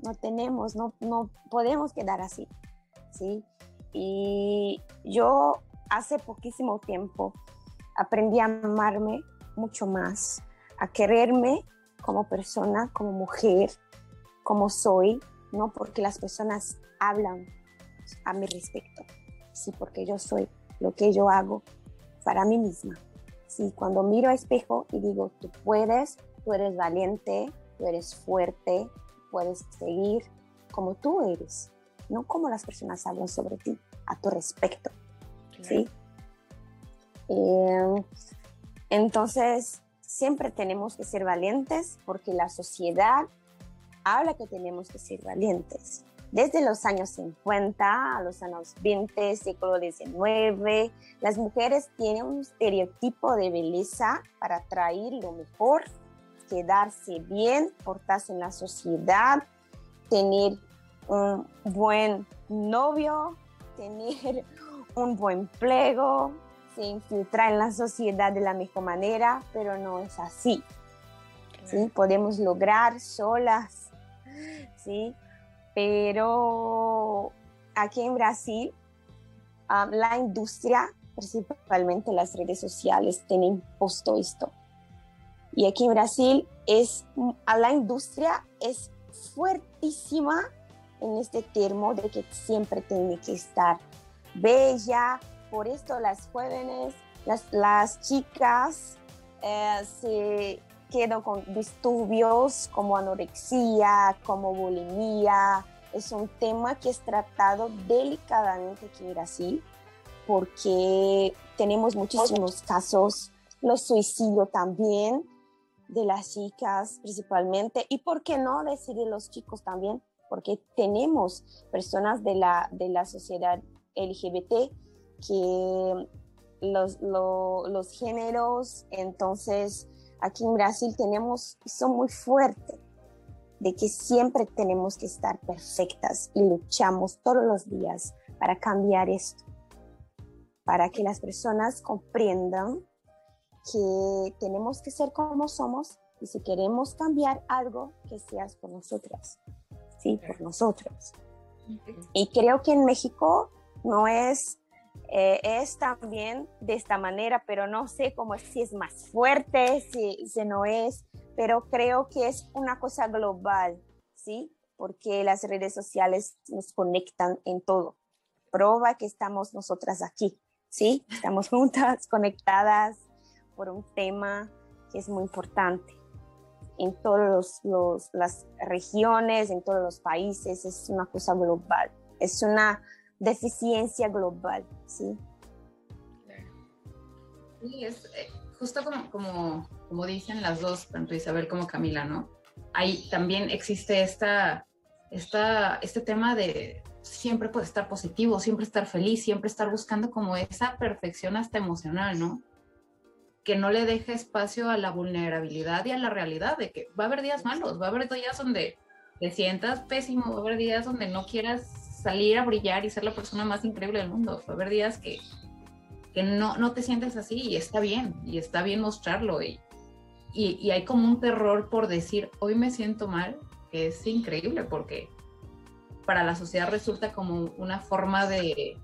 [0.00, 2.46] no tenemos, no, no podemos quedar así,
[3.12, 3.42] ¿sí?
[3.92, 7.32] Y yo hace poquísimo tiempo
[7.96, 9.22] aprendí a amarme
[9.56, 10.42] mucho más,
[10.78, 11.64] a quererme
[12.02, 13.70] como persona, como mujer,
[14.44, 15.20] como soy,
[15.52, 15.72] ¿no?
[15.72, 17.46] Porque las personas hablan
[18.24, 19.02] a mi respecto,
[19.52, 21.62] sí, porque yo soy lo que yo hago
[22.24, 22.94] para mí misma.
[23.46, 28.88] Sí, cuando miro a espejo y digo, tú puedes, tú eres valiente, tú eres fuerte,
[29.30, 30.22] puedes seguir
[30.70, 31.70] como tú eres,
[32.08, 34.90] no como las personas hablan sobre ti, a tu respecto.
[35.62, 35.88] ¿sí?
[37.28, 38.04] Eh,
[38.90, 43.26] entonces, siempre tenemos que ser valientes porque la sociedad
[44.04, 46.04] habla que tenemos que ser valientes.
[46.32, 53.36] Desde los años 50 a los años 20, siglo XIX, las mujeres tienen un estereotipo
[53.36, 55.84] de belleza para atraer lo mejor,
[56.48, 59.44] quedarse bien, portarse en la sociedad,
[60.10, 60.58] tener
[61.08, 63.36] un buen novio,
[63.76, 64.44] tener
[64.94, 66.32] un buen empleo,
[66.76, 70.62] se infiltrar en la sociedad de la mejor manera, pero no es así.
[71.64, 71.90] ¿sí?
[71.94, 73.88] Podemos lograr solas,
[74.76, 75.14] ¿sí?
[75.74, 77.32] pero
[77.74, 78.74] aquí en Brasil
[79.70, 84.52] um, la industria, principalmente las redes sociales, tiene impuesto esto.
[85.52, 87.06] Y aquí en Brasil es,
[87.46, 88.90] a la industria es
[89.34, 90.42] fuertísima
[91.00, 93.78] en este termo de que siempre tiene que estar
[94.34, 95.18] bella.
[95.50, 96.94] Por esto las jóvenes,
[97.24, 98.98] las, las chicas
[99.42, 105.64] eh, se quedan con disturbios como anorexia, como bulimia.
[105.92, 109.62] Es un tema que es tratado delicadamente aquí en Brasil
[110.26, 113.30] porque tenemos muchísimos casos,
[113.62, 115.24] los suicidios también
[115.88, 121.44] de las chicas principalmente y por qué no decir de los chicos también, porque tenemos
[121.70, 123.62] personas de la, de la sociedad
[123.94, 124.72] LGBT
[125.26, 126.08] que
[126.60, 129.88] los, los géneros, entonces
[130.20, 132.80] aquí en Brasil tenemos, son muy fuertes,
[133.60, 139.44] de que siempre tenemos que estar perfectas y luchamos todos los días para cambiar esto,
[140.64, 142.86] para que las personas comprendan
[143.72, 149.38] que tenemos que ser como somos y si queremos cambiar algo, que seas por nosotras,
[149.98, 151.12] sí, por nosotros.
[152.12, 153.50] Y creo que en México
[153.84, 154.58] no es,
[155.08, 160.26] eh, es también de esta manera, pero no sé cómo si es más fuerte, si,
[160.26, 161.04] si no es,
[161.36, 163.80] pero creo que es una cosa global,
[164.14, 164.52] ¿sí?
[164.76, 167.96] Porque las redes sociales nos conectan en todo.
[168.50, 171.04] Prueba que estamos nosotras aquí, ¿sí?
[171.10, 172.98] Estamos juntas, conectadas
[173.54, 174.50] por un tema
[174.90, 175.96] que es muy importante
[176.78, 177.60] en todas
[178.12, 181.90] las regiones, en todos los países, es una cosa global,
[182.20, 182.82] es una
[183.18, 185.16] deficiencia global, ¿sí?
[187.60, 192.28] Sí, es eh, justo como, como, como dicen las dos, tanto Isabel como Camila, ¿no?
[192.72, 194.66] Ahí también existe esta,
[195.10, 200.36] esta, este tema de siempre poder estar positivo, siempre estar feliz, siempre estar buscando como
[200.36, 202.42] esa perfección hasta emocional, ¿no?
[203.46, 207.04] que no le deje espacio a la vulnerabilidad y a la realidad de que va
[207.04, 208.76] a haber días malos, va a haber días donde
[209.20, 213.02] te sientas pésimo, va a haber días donde no quieras salir a brillar y ser
[213.02, 215.18] la persona más increíble del mundo, va a haber días que,
[216.14, 219.58] que no, no te sientes así y está bien, y está bien mostrarlo y,
[220.32, 223.40] y, y hay como un terror por decir, hoy me siento mal,
[223.72, 225.08] que es increíble porque
[226.04, 228.76] para la sociedad resulta como una forma de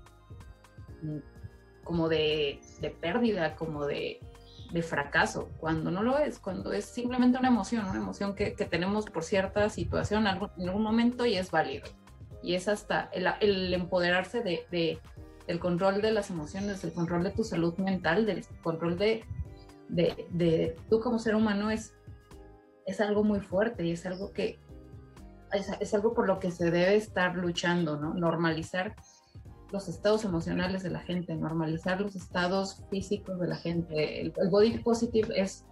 [1.85, 4.19] como de, de pérdida, como de
[4.73, 8.65] de fracaso, cuando no lo es, cuando es simplemente una emoción, una emoción que, que
[8.65, 11.85] tenemos por cierta situación en algún momento y es válido.
[12.43, 14.99] Y es hasta el, empoderarse de, de,
[15.47, 19.25] del control de las emociones, del control de tu salud mental, del control de,
[20.89, 21.93] tú como ser humano es,
[22.85, 24.59] es algo muy fuerte y es algo que
[25.79, 28.13] es, algo por lo que se debe estar luchando, ¿no?
[28.13, 28.95] Normalizar
[29.71, 34.21] los estados emocionales de la gente, normalizar los estados físicos de la gente.
[34.21, 35.65] El, body positive es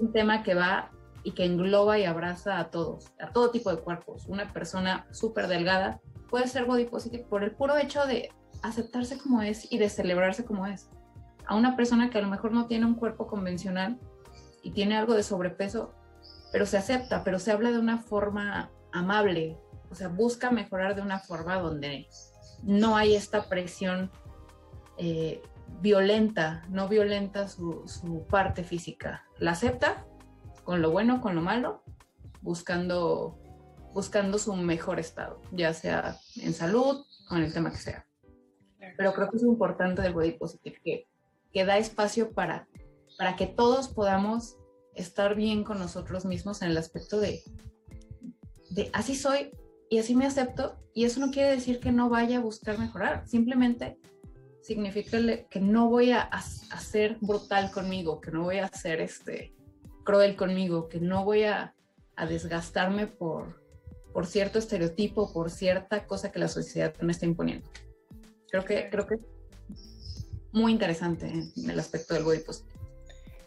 [0.00, 0.90] un tema que va
[1.22, 4.26] y que engloba y abraza a todos, a todo tipo de cuerpos.
[4.26, 8.30] Una persona súper delgada puede ser body positive por el puro hecho de
[8.62, 10.88] aceptarse como es y de celebrarse como es.
[11.46, 13.98] A una persona que a lo mejor no tiene un cuerpo convencional
[14.62, 15.92] y tiene algo de sobrepeso,
[16.52, 19.58] pero se acepta, pero se habla de una forma amable,
[19.90, 22.08] o sea, busca mejorar de una forma donde
[22.62, 24.10] no hay esta presión
[24.98, 25.42] eh,
[25.80, 29.24] violenta, no violenta su, su, parte física.
[29.38, 30.06] La acepta
[30.64, 31.82] con lo bueno, con lo malo,
[32.40, 33.40] buscando
[33.92, 38.06] buscando su mejor estado, ya sea en salud o en el tema que sea.
[38.96, 41.08] Pero creo que es importante del body positive que,
[41.52, 42.68] que da espacio para,
[43.18, 44.56] para que todos podamos
[44.94, 47.42] estar bien con nosotros mismos en el aspecto de,
[48.70, 49.50] de así soy
[49.88, 53.26] y así me acepto y eso no quiere decir que no vaya a buscar mejorar,
[53.26, 53.98] simplemente
[54.62, 59.54] significa que no voy a, a, ser brutal conmigo, que no voy a ser este,
[60.04, 61.74] cruel conmigo, que no voy a,
[62.16, 63.60] a desgastarme por,
[64.12, 67.68] por cierto estereotipo, por cierta cosa que la sociedad me está imponiendo.
[68.50, 72.80] Creo que, creo que es muy interesante en el aspecto del body positive.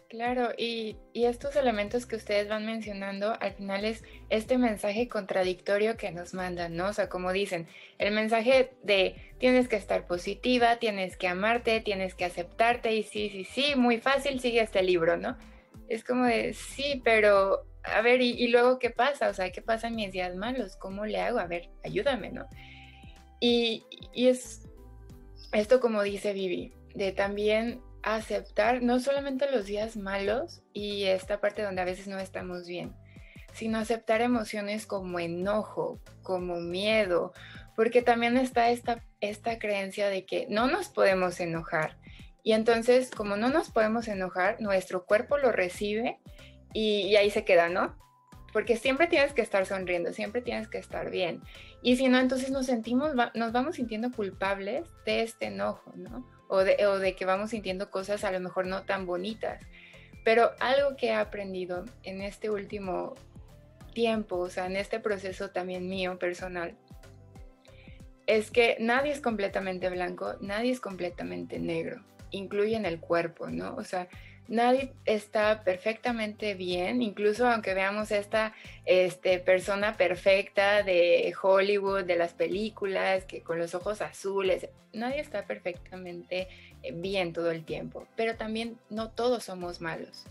[0.08, 5.96] Claro, y, y, estos elementos que ustedes van mencionando, al final es este mensaje contradictorio
[5.96, 6.86] que nos mandan, ¿no?
[6.86, 7.66] O sea, como dicen,
[7.98, 13.28] el mensaje de tienes que estar positiva, tienes que amarte, tienes que aceptarte, y sí,
[13.28, 15.36] sí, sí, muy fácil, sigue este libro, ¿no?
[15.88, 19.28] Es como de, sí, pero, a ver, ¿y, luego qué pasa?
[19.28, 20.76] O sea, ¿qué pasa en mis días malos?
[20.76, 21.38] ¿Cómo le hago?
[21.38, 22.46] A ver, ayúdame, ¿no?
[23.40, 24.62] Y, y es
[25.54, 31.62] esto como dice Vivi, de también aceptar no solamente los días malos y esta parte
[31.62, 32.94] donde a veces no estamos bien,
[33.52, 37.32] sino aceptar emociones como enojo, como miedo,
[37.76, 41.96] porque también está esta, esta creencia de que no nos podemos enojar.
[42.44, 46.18] Y entonces, como no nos podemos enojar, nuestro cuerpo lo recibe
[46.74, 47.96] y, ahí se queda, ¿no?
[48.52, 51.40] Porque siempre tienes que estar sonriendo, siempre tienes que estar bien.
[51.82, 56.28] Y si no, entonces nos sentimos, nos vamos sintiendo culpables de este enojo, ¿no?
[56.48, 59.64] O de, o de que vamos sintiendo cosas a lo mejor no tan bonitas.
[60.22, 63.14] Pero algo que he aprendido en este último
[63.94, 66.76] tiempo, o sea, en este proceso también mío personal,
[68.26, 72.02] es que nadie es completamente blanco, nadie es completamente negro,
[72.36, 73.74] incluye en el cuerpo, ¿no?
[73.76, 74.08] O sea,
[74.48, 78.54] nadie está perfectamente bien, incluso aunque veamos esta
[78.84, 85.46] este, persona perfecta de Hollywood, de las películas, que con los ojos azules, nadie está
[85.46, 86.48] perfectamente
[86.82, 90.24] eh, bien todo el tiempo, pero también no todos somos malos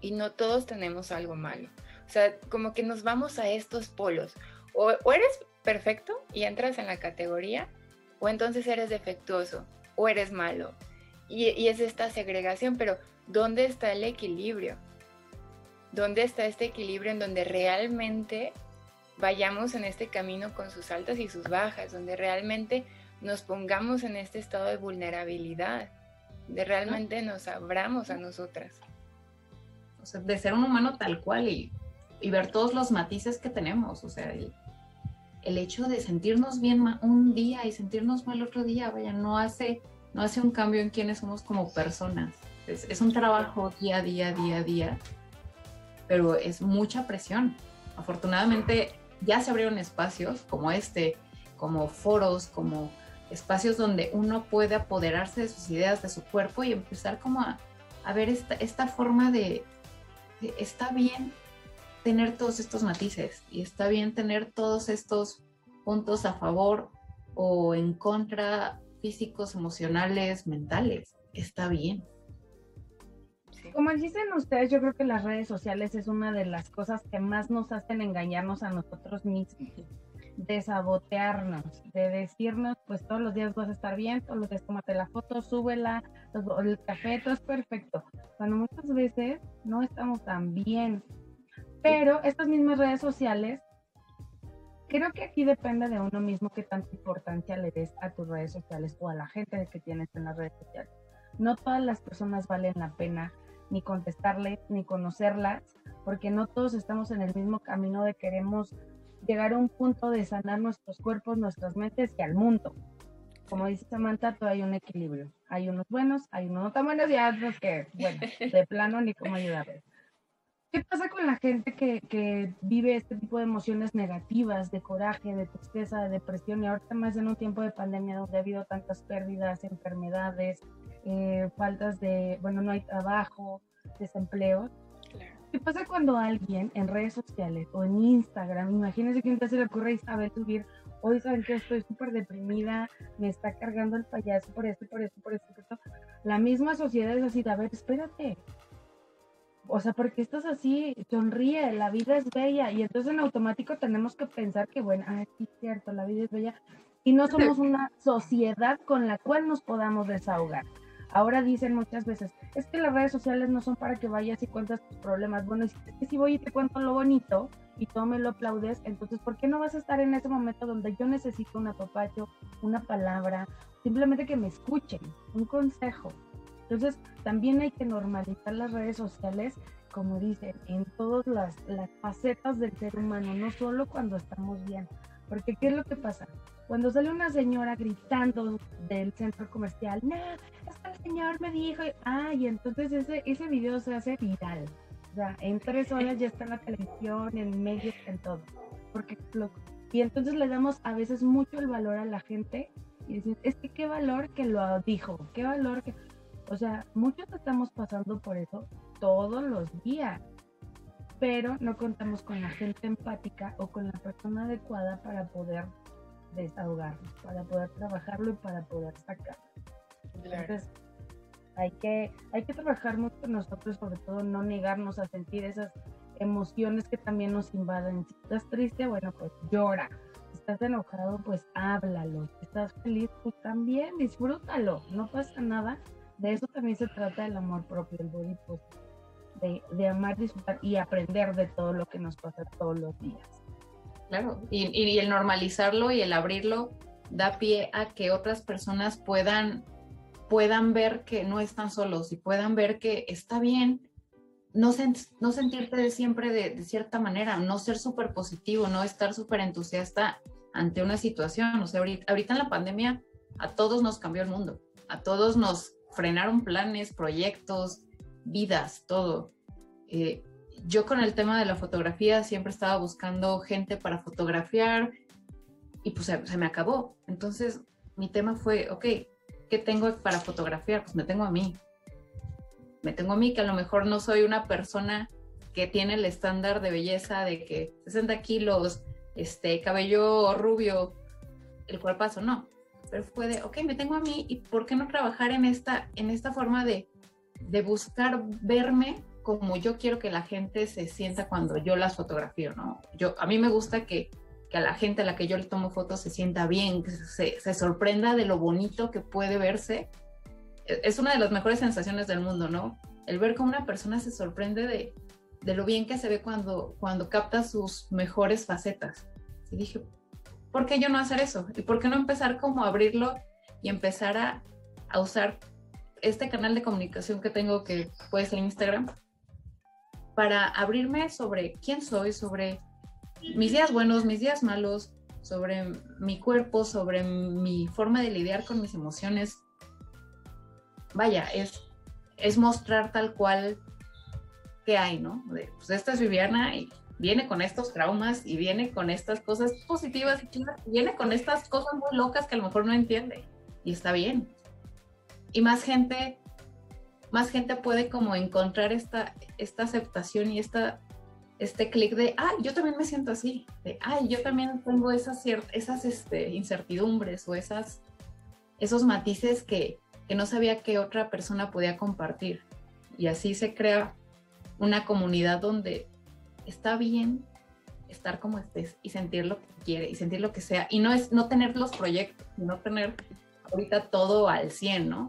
[0.00, 1.68] y no todos tenemos algo malo.
[2.06, 4.32] O sea, como que nos vamos a estos polos.
[4.72, 7.68] O, eres perfecto y entras en la categoría,
[8.20, 9.66] o entonces eres defectuoso,
[9.96, 10.72] o eres malo.
[11.28, 14.76] Y, y es esta segregación, pero ¿dónde está el equilibrio?
[15.92, 18.52] ¿Dónde está este equilibrio en donde realmente
[19.18, 22.84] vayamos en este camino con sus altas y sus bajas, donde realmente
[23.20, 25.90] nos pongamos en este estado de vulnerabilidad,
[26.46, 28.72] de realmente nos abramos a nosotras?
[30.02, 31.72] O sea, de ser un humano tal cual y,
[32.22, 34.52] ver todos los matices que tenemos, o sea, el,
[35.58, 39.80] hecho de sentirnos bien un día y sentirnos mal otro día, vaya, no hace,
[40.18, 42.34] no hace un cambio en quienes somos como personas.
[42.66, 44.98] Es, un trabajo día a día, día a día,
[46.08, 47.56] pero es mucha presión.
[47.96, 48.90] Afortunadamente
[49.20, 51.16] ya se abrieron espacios como este,
[51.56, 52.90] como foros, como
[53.30, 57.56] espacios donde uno puede apoderarse de sus ideas, de su cuerpo y empezar como a,
[58.12, 59.62] ver esta, esta forma de,
[60.58, 61.32] está bien
[62.02, 65.44] tener todos estos matices y está bien tener todos estos
[65.84, 66.90] puntos a favor
[67.36, 71.16] o en contra físicos, emocionales, mentales.
[71.32, 72.04] Está bien.
[73.72, 77.18] Como dicen ustedes, yo creo que las redes sociales es una de las cosas que
[77.18, 79.72] más nos hacen engañarnos a nosotros mismos,
[80.36, 84.66] de sabotearnos, de decirnos, pues todos los días vas a estar bien, todos los días
[84.66, 86.02] tómate la foto, súbela,
[86.62, 88.04] el café, todo es perfecto.
[88.36, 91.02] Cuando muchas veces no estamos tan bien.
[91.82, 93.60] Pero estas mismas redes sociales,
[94.88, 98.52] creo que aquí depende de uno mismo qué tanta importancia le des a tus redes
[98.52, 100.90] sociales o a la gente que tienes en las redes sociales.
[101.38, 103.32] No todas las personas valen la pena
[103.70, 105.62] ni contestarles, ni conocerlas,
[106.04, 108.74] porque no todos estamos en el mismo camino de queremos
[109.26, 112.74] llegar a un punto de sanar nuestros cuerpos, nuestras mentes y al mundo.
[113.48, 115.30] Como dice Samantha, todo hay un equilibrio.
[115.48, 119.14] Hay unos buenos, hay unos no tan buenos y otros que, bueno, de plano ni
[119.14, 119.82] cómo ayudarles.
[120.70, 125.34] ¿Qué pasa con la gente que, que, vive este tipo de emociones negativas, de coraje,
[125.34, 126.62] de tristeza, de depresión?
[126.62, 130.60] Y ahorita más en un tiempo de pandemia donde ha habido tantas pérdidas, enfermedades,
[131.04, 133.62] eh, faltas de, bueno, no hay trabajo,
[133.98, 134.68] desempleo.
[135.50, 139.92] ¿Qué pasa cuando alguien en redes sociales o en Instagram, imagínense que se le ocurre
[139.92, 140.66] a Isabel subir,
[141.00, 145.18] hoy saben que estoy súper deprimida, me está cargando el payaso por esto, por esto,
[145.22, 145.78] por esto, por esto.
[146.24, 148.36] La misma sociedad es así, a ver, espérate.
[149.68, 152.70] O sea, porque estás así, sonríe, la vida es bella.
[152.72, 156.24] Y entonces en automático tenemos que pensar que, bueno, ah, sí, es cierto, la vida
[156.24, 156.54] es bella.
[157.04, 160.64] Y no somos una sociedad con la cual nos podamos desahogar.
[161.10, 164.46] Ahora dicen muchas veces, es que las redes sociales no son para que vayas y
[164.46, 165.46] cuentas tus problemas.
[165.46, 167.48] Bueno, es que si voy y te cuento lo bonito,
[167.78, 170.66] y todo me lo aplaudes, entonces, ¿por qué no vas a estar en ese momento
[170.66, 172.28] donde yo necesito un apapacho,
[172.62, 173.46] una palabra,
[173.82, 175.00] simplemente que me escuchen,
[175.34, 176.12] un consejo?
[176.70, 179.54] Entonces, también hay que normalizar las redes sociales,
[179.92, 184.86] como dicen, en todas las, las facetas del ser humano, no solo cuando estamos bien.
[185.28, 186.26] Porque, ¿qué es lo que pasa?
[186.66, 188.58] Cuando sale una señora gritando
[188.88, 190.16] del centro comercial, no,
[190.82, 194.66] que el señor me dijo, ah, entonces ese, ese video se hace viral.
[195.12, 198.40] O sea, en tres horas ya está en la televisión, en medios, en todo.
[198.92, 199.16] Porque
[199.92, 202.70] y entonces le damos a veces mucho el valor a la gente
[203.06, 205.94] y decir, es que qué valor que lo dijo, qué valor que...
[206.50, 208.66] O sea, muchos estamos pasando por eso
[209.00, 210.20] todos los días,
[211.20, 215.66] pero no contamos con la gente empática o con la persona adecuada para poder
[216.34, 219.36] desahogarnos, para poder trabajarlo y para poder sacarlo.
[220.14, 220.70] Entonces,
[221.56, 225.72] hay que, hay que trabajar mucho nosotros, sobre todo no negarnos a sentir esas
[226.18, 228.06] emociones que también nos invaden.
[228.06, 229.90] Si estás triste, bueno, pues llora.
[230.30, 232.26] Si estás enojado, pues háblalo.
[232.38, 234.80] Si estás feliz, pues también disfrútalo.
[234.92, 235.78] No pasa nada
[236.18, 238.36] de eso también se trata el amor propio, el body
[239.40, 243.22] de, de, amar, disfrutar y aprender de todo lo que nos pasa todos los días.
[244.08, 246.72] Claro, y, y, el normalizarlo y el abrirlo
[247.10, 249.64] da pie a que otras personas puedan,
[250.28, 253.88] puedan ver que no están solos y puedan ver que está bien
[254.54, 254.74] no,
[255.20, 260.20] no sentirte siempre de, de, cierta manera, no ser súper positivo, no estar súper entusiasta
[260.52, 261.62] ante una situación.
[261.62, 263.02] O sea, ahorita, ahorita en la pandemia
[263.38, 267.80] a todos nos cambió el mundo, a todos nos frenaron planes, proyectos,
[268.24, 269.32] vidas, todo.
[269.88, 270.22] Eh,
[270.64, 274.92] yo con el tema de la fotografía siempre estaba buscando gente para fotografiar
[275.82, 276.96] y pues se, me acabó.
[277.06, 277.60] Entonces
[277.96, 278.84] mi tema fue, ok,
[279.48, 280.82] ¿qué tengo para fotografiar?
[280.82, 281.56] Pues me tengo a mí.
[282.82, 285.08] Me tengo a mí que a lo mejor no soy una persona
[285.52, 288.82] que tiene el estándar de belleza de que 60 kilos,
[289.16, 290.92] este, cabello rubio,
[291.66, 292.48] el cuerpazo, no
[292.90, 295.88] pero fue de, ok, me tengo a mí y ¿por qué no trabajar en esta,
[295.96, 296.88] en esta forma de,
[297.40, 302.54] de buscar verme como yo quiero que la gente se sienta cuando yo las fotografío,
[302.54, 302.80] ¿no?
[302.96, 304.10] Yo, a mí me gusta que,
[304.48, 306.90] que a la gente a la que yo le tomo fotos se sienta bien, que
[306.90, 309.90] se, se sorprenda de lo bonito que puede verse.
[310.64, 312.78] E, es una de las mejores sensaciones del mundo, ¿no?
[313.06, 314.94] El ver cómo una persona se sorprende de,
[315.42, 319.06] de lo bien que se ve cuando, cuando capta sus mejores facetas.
[319.50, 319.82] Y dije,
[320.52, 321.46] ¿por qué yo no hacer eso?
[321.56, 323.14] ¿Y por qué no empezar como a abrirlo
[323.62, 324.42] y empezar a,
[324.98, 325.38] usar
[326.00, 328.86] este canal de comunicación que tengo, que puede ser Instagram,
[330.14, 332.60] para abrirme sobre quién soy, sobre
[333.34, 338.62] mis días buenos, mis días malos, sobre mi cuerpo, sobre mi forma de lidiar con
[338.62, 339.38] mis emociones.
[340.94, 341.60] Vaya, es,
[342.16, 343.58] es mostrar tal cual
[344.64, 345.24] que hay, ¿no?
[345.28, 346.68] pues esta es Viviana y
[346.98, 351.74] viene con estos traumas y viene con estas cosas positivas y viene con estas cosas
[351.74, 353.24] muy locas que a lo mejor no entiende
[353.64, 354.28] y está bien.
[355.32, 356.18] Y más gente,
[357.10, 360.80] más gente puede como encontrar esta, esta aceptación y esta,
[361.38, 365.24] este clic de, ay, yo también me siento así, de, ay, yo también tengo esas,
[365.52, 367.82] esas este, incertidumbres o esas,
[368.58, 369.78] esos matices que,
[370.08, 372.42] que no sabía que otra persona podía compartir.
[372.96, 373.94] Y así se crea
[374.58, 375.86] una comunidad donde
[376.48, 377.24] está bien
[377.88, 380.66] estar como estés y sentir lo que quiere y sentir lo que sea.
[380.70, 382.94] Y no es no tener los proyectos, no tener
[383.52, 385.08] ahorita todo al 100, ¿no?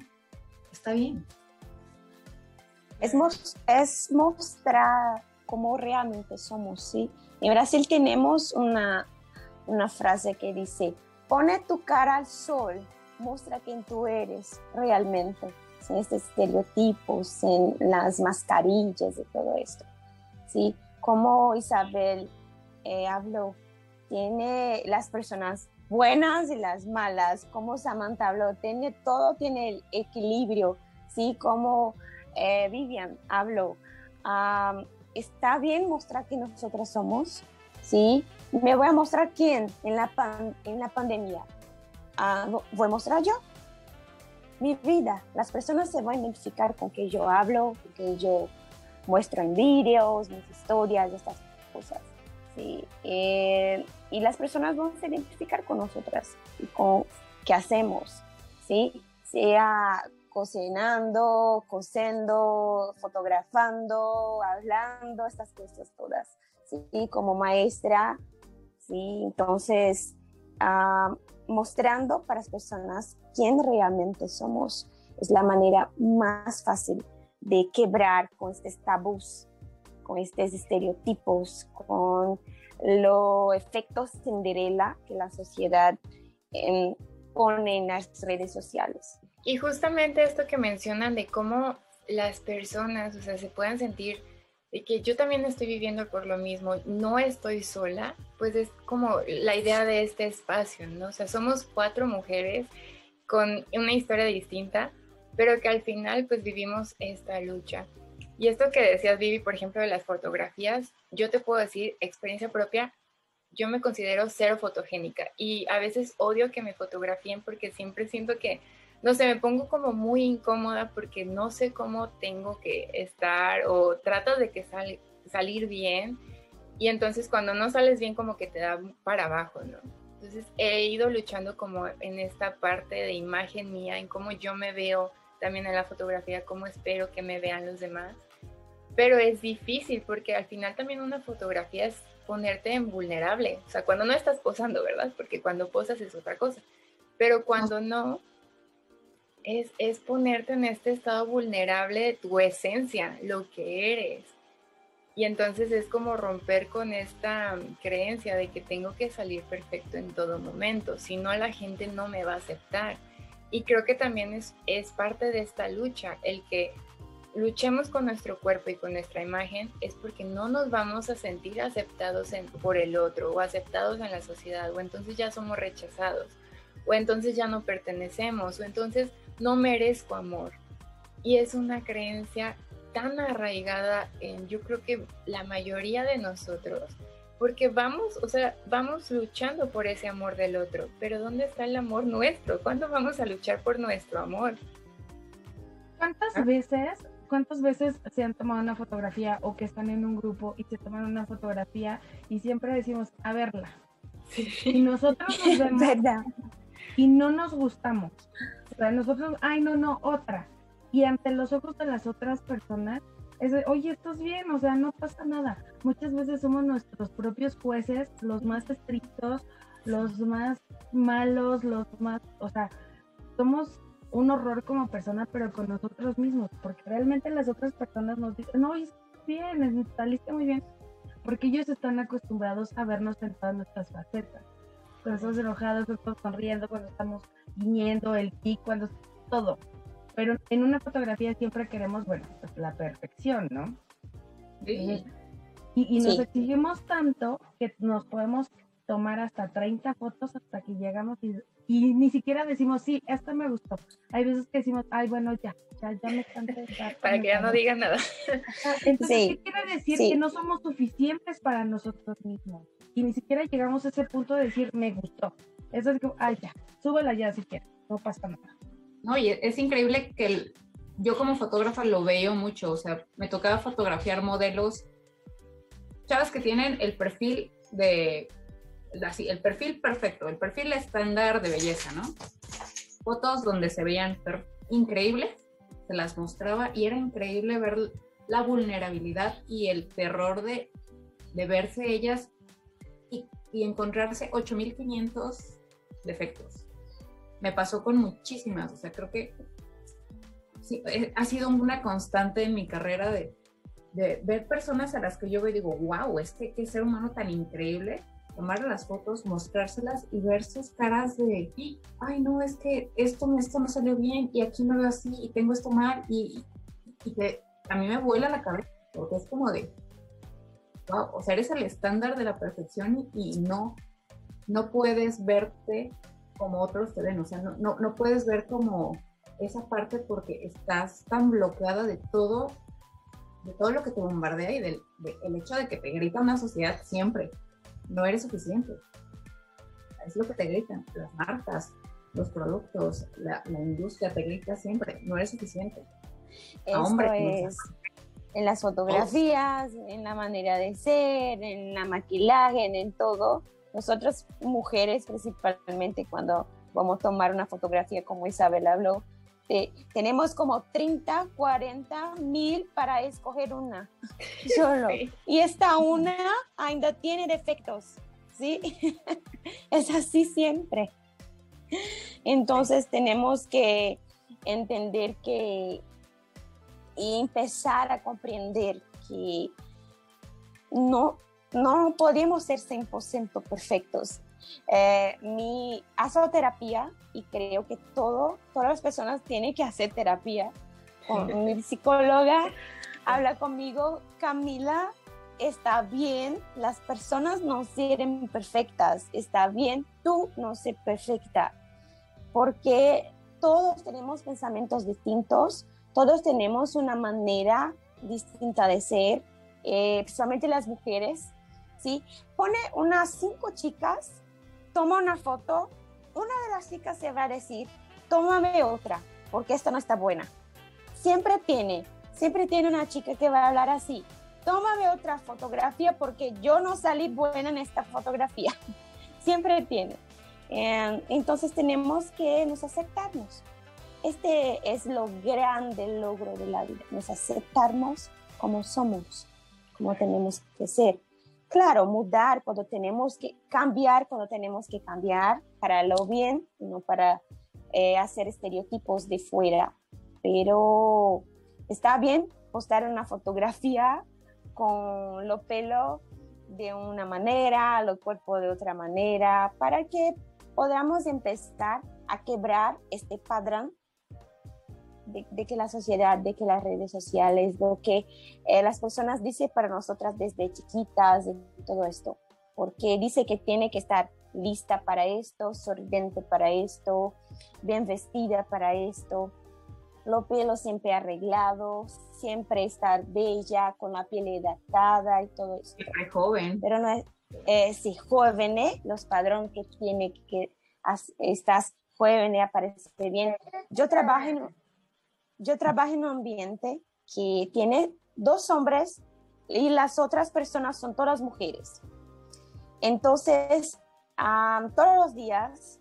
[0.72, 1.26] Está bien.
[3.00, 3.14] Es,
[3.68, 7.10] es mostrar cómo realmente somos, ¿sí?
[7.42, 9.08] En Brasil tenemos una,
[9.68, 10.94] una frase que dice,
[11.28, 12.86] pone tu cara al sol,
[13.18, 19.86] muestra quién tú eres realmente, sin estos estereotipos, en las mascarillas y todo esto,
[20.48, 20.76] ¿sí?
[21.02, 22.30] Como Isabel
[22.84, 23.56] eh, habló,
[24.10, 30.78] tiene las personas buenas y las malas, como Samantha habló, tiene todo, tiene el equilibrio,
[31.08, 31.36] ¿sí?
[31.40, 31.96] Como
[32.36, 33.76] eh, Vivian habló,
[35.16, 37.44] está bien mostrar que nosotros somos,
[37.82, 38.24] ¿sí?
[38.52, 40.08] Me voy a mostrar quién en la,
[40.94, 41.44] pandemia.
[42.18, 43.34] Ah, voy a mostrar yo
[44.60, 45.24] mi vida.
[45.34, 48.48] Las personas se van a identificar con que yo hablo, que yo
[49.10, 51.36] muestro en vídeos, mis historias, estas
[51.74, 52.00] cosas.
[52.56, 52.86] ¿sí?
[53.04, 57.06] Eh, y las personas van a identificar con nosotras y con
[57.46, 58.24] qué hacemos,
[58.68, 59.04] ¿sí?
[59.24, 67.08] Sea cocinando, cosiendo, fotografando, hablando, estas cosas todas, ¿sí?
[67.10, 68.20] Como maestra,
[68.78, 69.24] ¿sí?
[69.24, 70.16] Entonces,
[70.60, 71.16] ah,
[71.48, 74.88] mostrando para las personas quién realmente somos
[75.20, 77.04] es la manera más fácil
[77.42, 79.48] de quebrar con estos tabús,
[80.04, 82.40] con estos estereotipos, con
[82.84, 85.98] los efectos Cinderella que la sociedad
[86.52, 86.96] em,
[87.34, 89.20] pone en las redes sociales.
[89.44, 91.76] Y justamente esto que mencionan de cómo
[92.08, 94.22] las personas, o sea, se puedan sentir
[94.72, 99.20] de que yo también estoy viviendo por lo mismo, no estoy sola, pues es como
[99.28, 101.08] la idea de este espacio, ¿no?
[101.08, 102.68] O sea, somos cuatro mujeres
[103.26, 104.92] con una historia distinta,
[105.40, 107.88] pero que al final pues vivimos esta lucha.
[108.38, 112.50] Y esto que decías, Vivi, por ejemplo, de las fotografías, yo te puedo decir, experiencia
[112.50, 112.94] propia,
[113.54, 118.38] yo me considero cero fotogénica y a veces odio que me fotografíen porque siempre siento
[118.38, 118.60] que
[119.02, 123.96] no sé, me pongo como muy incómoda porque no sé cómo tengo que estar o
[123.96, 126.20] tratas de que sal, salir bien
[126.80, 129.78] y entonces cuando no sales bien como que te da para abajo, ¿no?
[130.16, 134.74] Entonces he ido luchando como en esta parte de imagen mía, en cómo yo me
[134.74, 138.16] veo también en la fotografía, cómo espero que me vean los demás.
[138.96, 141.96] Pero es difícil porque al final también una fotografía es
[142.28, 143.60] ponerte en vulnerable.
[143.66, 145.12] O sea, cuando no estás posando, ¿verdad?
[145.16, 146.62] Porque cuando posas es otra cosa.
[147.18, 148.20] Pero cuando no,
[149.44, 154.26] es, ponerte en este estado vulnerable de tu esencia, lo que eres.
[155.16, 160.14] Y entonces es como romper con esta creencia de que tengo que salir perfecto en
[160.14, 162.98] todo momento, si no la gente no me va a aceptar.
[163.52, 166.74] Y creo que también es, es parte de esta lucha, el que
[167.36, 171.62] luchemos con nuestro cuerpo y con nuestra imagen es porque no nos vamos a sentir
[171.62, 172.32] aceptados
[172.62, 176.28] por el otro o aceptados en la sociedad o entonces ya somos rechazados
[176.86, 180.54] o entonces ya no pertenecemos o entonces no merezco amor.
[181.24, 182.56] Y es una creencia
[182.94, 186.90] tan arraigada en yo creo que la mayoría de nosotros,
[187.40, 191.76] porque vamos, o sea, vamos luchando por ese amor del otro, pero ¿dónde está el
[191.76, 192.60] amor nuestro?
[192.60, 194.56] ¿Cuándo vamos a luchar por nuestro amor?
[195.98, 196.44] ¿Cuántas ah.
[196.44, 200.66] veces, cuántas veces se han tomado una fotografía o que están en un grupo y
[200.66, 203.72] se toman una fotografía y siempre decimos, a verla?
[204.66, 205.58] Y nosotros nos
[206.04, 206.26] vemos
[206.96, 208.12] y no nos gustamos
[208.92, 210.48] nosotros, ay, no, no, otra.
[210.92, 213.02] Y ante los ojos de las otras personas,
[213.40, 215.58] es de, oye, estás bien, o sea, no pasa nada.
[215.84, 219.46] Muchas veces somos nuestros propios jueces, los más estrictos,
[219.86, 220.60] los más
[220.92, 222.70] malos, los más, o sea,
[223.38, 223.82] somos
[224.12, 228.62] un horror como persona, pero con nosotros mismos, porque realmente las otras personas nos dicen,
[228.62, 230.64] no, estás bien, saliste muy bien,
[231.24, 234.44] porque ellos están acostumbrados a vernos en todas nuestras facetas.
[235.04, 237.24] Cuando estamos enojados, cuando estamos sonriendo, cuando estamos
[237.56, 238.90] guiñendo, el pico, cuando
[239.30, 239.58] todo.
[240.20, 243.74] Pero en una fotografía siempre queremos, bueno, pues la perfección, ¿no?
[244.66, 245.06] Sí.
[245.76, 248.52] Y, nos exigimos tanto que nos podemos
[248.86, 253.48] tomar hasta 30 fotos hasta que llegamos y, y, ni siquiera decimos, sí, esta me
[253.48, 253.78] gustó.
[254.12, 256.66] Hay veces que decimos, ay, bueno, ya, ya, ya me cansé.
[257.02, 257.96] para que ya no digan nada.
[258.86, 260.00] Entonces, ¿qué quiere decir?
[260.00, 262.68] Que no somos suficientes para nosotros mismos.
[262.94, 265.34] Y ni siquiera llegamos a ese punto de decir, me gustó.
[265.72, 266.52] Eso es como, ay, ya,
[266.84, 268.59] súbela ya si quieres, no pasa nada.
[269.04, 270.54] No, y es increíble que
[270.98, 274.86] yo como fotógrafa lo veo mucho, o sea, me tocaba fotografiar modelos,
[276.08, 278.28] chavas que tienen el perfil de,
[279.06, 282.02] así, el perfil perfecto, el perfil estándar de belleza, ¿no?
[283.04, 284.20] Fotos donde se veían
[284.70, 285.48] increíbles,
[285.88, 287.78] se las mostraba y era increíble ver
[288.28, 290.70] la vulnerabilidad y el terror de,
[291.34, 292.30] de verse ellas
[293.10, 295.60] y, y encontrarse 8500
[296.04, 296.69] defectos.
[297.42, 299.34] Me pasó con muchísimas, o sea, creo que
[300.72, 303.36] eh, ha sido una constante en mi carrera de,
[303.94, 307.30] ver personas a las que yo veo y digo, wow, este que ser humano tan
[307.30, 308.04] increíble,
[308.36, 311.52] tomar las fotos, mostrárselas y ver sus caras de,
[312.00, 315.30] ay, no, es que esto, esto no salió bien y aquí me veo así y
[315.30, 316.46] tengo esto mal y,
[317.04, 319.74] y que a mí me vuela la cabeza, porque es como de,
[320.90, 323.76] wow, o sea, eres el estándar de la perfección y no
[324.50, 325.92] no puedes verte
[326.40, 328.98] como otros te ven, o sea, no, no, puedes ver como
[329.40, 332.54] esa parte porque estás tan bloqueada de todo,
[333.44, 334.82] de todo lo que te bombardea y del
[335.24, 337.30] el hecho de que te grita una sociedad siempre,
[337.90, 338.74] no eres suficiente.
[340.06, 341.74] Es lo que te gritan, las marcas,
[342.14, 345.84] los productos, la, industria te grita siempre, no eres suficiente.
[346.66, 347.58] Esto es
[348.34, 353.44] en las fotografías, en la manera de ser, en la maquillaje, en todo
[353.74, 359.04] nosotros mujeres principalmente cuando vamos a tomar una fotografía como Isabel habló,
[359.48, 363.90] eh, tenemos como 30, 40 mil para escoger una
[364.56, 364.90] solo.
[365.26, 366.16] Y esta una
[366.56, 367.96] ainda tiene defectos,
[368.38, 368.60] ¿sí?
[369.72, 370.92] es así siempre.
[372.24, 374.00] Entonces tenemos que
[374.46, 375.82] entender que
[376.96, 379.50] y empezar a comprender que
[380.70, 381.18] no
[381.52, 384.22] no podemos ser 100% perfectos.
[384.68, 390.52] Eh, mi hago terapia y creo que todo, todas las personas tienen que hacer terapia.
[391.08, 392.46] Con mi psicóloga
[393.06, 394.92] habla conmigo, Camila,
[395.40, 401.54] está bien, las personas no serán perfectas, está bien, tú no ser perfecta,
[402.34, 409.24] porque todos tenemos pensamientos distintos, todos tenemos una manera distinta de ser,
[409.64, 411.34] eh, principalmente las mujeres,
[411.80, 412.04] ¿sí?
[412.36, 414.12] Pone unas cinco chicas,
[414.74, 415.70] toma una foto,
[416.14, 417.68] una de las chicas se va a decir,
[418.08, 419.02] tómame otra,
[419.32, 420.28] porque esta no está buena.
[420.94, 424.04] Siempre tiene, siempre tiene una chica que va a hablar así,
[424.46, 428.52] tómame otra fotografía porque yo no salí buena en esta fotografía.
[429.24, 429.96] siempre tiene.
[430.50, 433.44] Em, entonces tenemos que nos aceptarnos.
[434.04, 439.28] Este es lo grande logro de la vida, nos aceptarnos como somos,
[439.78, 441.00] como tenemos que ser
[441.50, 447.22] claro, mudar cuando tenemos que cambiar, cuando tenemos que cambiar para lo bien, no para
[447.74, 449.76] eh, hacer estereotipos de fuera.
[450.22, 451.24] Pero
[451.68, 454.06] está bien postar una fotografía
[454.54, 456.02] con lo pelo
[456.48, 460.14] de una manera, lo cuerpo de otra manera, para que
[460.56, 463.72] podamos empezar a quebrar este patrón
[465.12, 468.06] de, que la sociedad, de que las redes sociales, lo que
[468.48, 471.36] eh, las personas dicen para nosotras desde chiquitas, de
[471.66, 472.18] todo esto,
[472.56, 477.14] porque dice que tiene que estar lista para esto, sorridente para esto,
[477.62, 479.32] bien vestida para esto,
[480.06, 485.76] los pelos siempre arreglados, siempre estar bella, con la piel hidratada y todo esto.
[485.78, 486.60] Siempre joven.
[486.62, 487.06] Pero no es,
[487.46, 488.82] eh, sí, joven, ¿eh?
[488.84, 490.52] los padrones que tiene que,
[491.20, 493.36] estás joven y aparece bien.
[493.70, 494.56] Yo trabajo en,
[495.40, 496.82] yo trabajo en un ambiente
[497.14, 499.02] que tiene dos hombres
[499.48, 501.82] y las otras personas son todas mujeres.
[502.82, 503.80] Entonces,
[504.76, 505.80] todos los días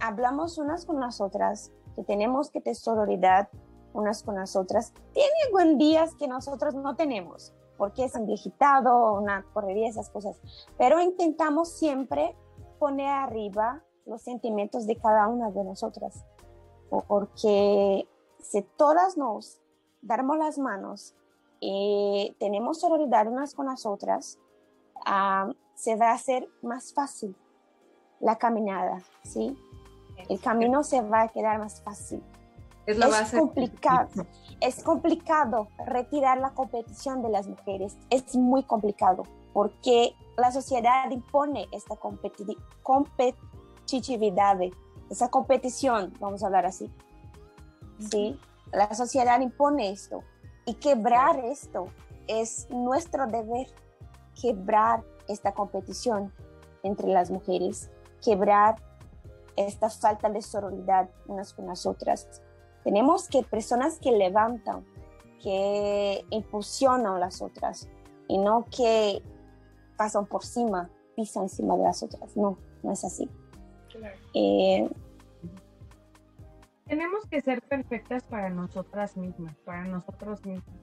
[0.00, 3.48] hablamos unas con las otras, que tenemos que tener sororidad
[3.94, 4.92] unas con las otras.
[5.12, 10.40] Tiene buen días que nosotros no tenemos, porque es enviejitado, una correría, esas cosas.
[10.78, 12.36] Pero intentamos siempre
[12.78, 16.24] poner arriba los sentimientos de cada una de nosotras,
[17.08, 18.08] porque
[18.42, 19.60] si todas nos
[20.02, 21.14] damos las manos
[21.60, 24.38] y tenemos solidaridad unas con las otras,
[25.06, 27.34] ah, se va a hacer más fácil
[28.20, 29.56] la caminada, ¿sí?
[30.28, 32.22] El camino se va a quedar más fácil.
[32.84, 32.98] Es,
[33.32, 34.26] complicado,
[34.60, 39.22] es complicado retirar la competición de las mujeres, es muy complicado
[39.52, 41.94] porque la sociedad impone esta
[42.82, 44.58] competitividad,
[45.10, 46.90] esa competición, vamos a hablar así.
[48.10, 48.38] ¿Sí?
[48.72, 50.22] La sociedad impone esto
[50.64, 51.86] y quebrar esto
[52.26, 53.66] es nuestro deber,
[54.40, 56.32] quebrar esta competición
[56.82, 57.90] entre las mujeres,
[58.24, 58.76] quebrar
[59.56, 62.42] esta falta de sororidad unas con las otras.
[62.84, 64.84] Tenemos que personas que levantan,
[65.42, 67.88] que impulsionan a las otras
[68.28, 69.22] y no que
[69.96, 72.36] pasan por encima, pisan encima de las otras.
[72.36, 73.28] No, no es así.
[74.34, 74.88] Eh,
[76.92, 80.76] tenemos que ser perfectas para nosotras mismas, para nosotros mismos.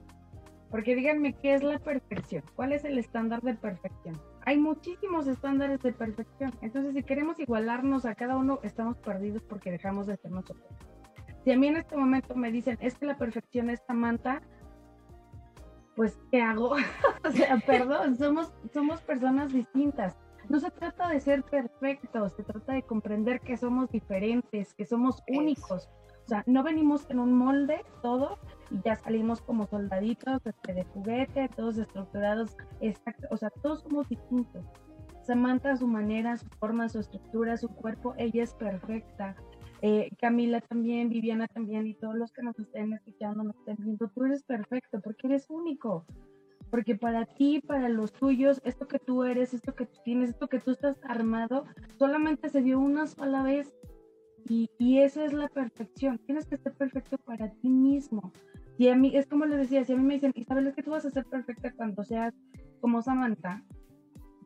[0.68, 2.42] Porque díganme, ¿qué es la perfección?
[2.56, 4.20] ¿Cuál es el estándar de perfección?
[4.44, 6.52] Hay muchísimos estándares de perfección.
[6.62, 10.66] Entonces, si queremos igualarnos a cada uno, estamos perdidos porque dejamos de ser nosotros.
[11.44, 14.42] Si a mí en este momento me dicen, es que la perfección es Samantha,
[15.94, 16.70] pues, ¿qué hago?
[17.24, 20.16] o sea, perdón, somos, somos personas distintas.
[20.48, 25.22] No se trata de ser perfectos, se trata de comprender que somos diferentes, que somos
[25.28, 25.88] únicos.
[26.30, 28.38] Sea, no venimos en un molde todo
[28.70, 32.56] y ya salimos como soldaditos este, de juguete, todos estructurados.
[32.80, 33.26] Exacto.
[33.32, 34.64] O sea, todos somos distintos.
[35.26, 39.34] Samantha, su manera, su forma, su estructura, su cuerpo, ella es perfecta.
[39.82, 44.06] Eh, Camila también, Viviana también y todos los que nos estén escuchando, nos estén viendo,
[44.14, 46.06] tú eres perfecto porque eres único
[46.70, 50.46] porque para ti, para los tuyos, esto que tú eres, esto que tú tienes, esto
[50.46, 51.64] que tú estás armado,
[51.98, 53.74] solamente se dio una sola vez
[54.48, 56.18] y, y eso es la perfección.
[56.26, 58.32] Tienes que ser perfecto para ti mismo.
[58.78, 60.82] Y a mí, es como les decía, si a mí me dicen, Isabel, es que
[60.82, 62.32] tú vas a ser perfecta cuando seas
[62.80, 63.62] como Samantha,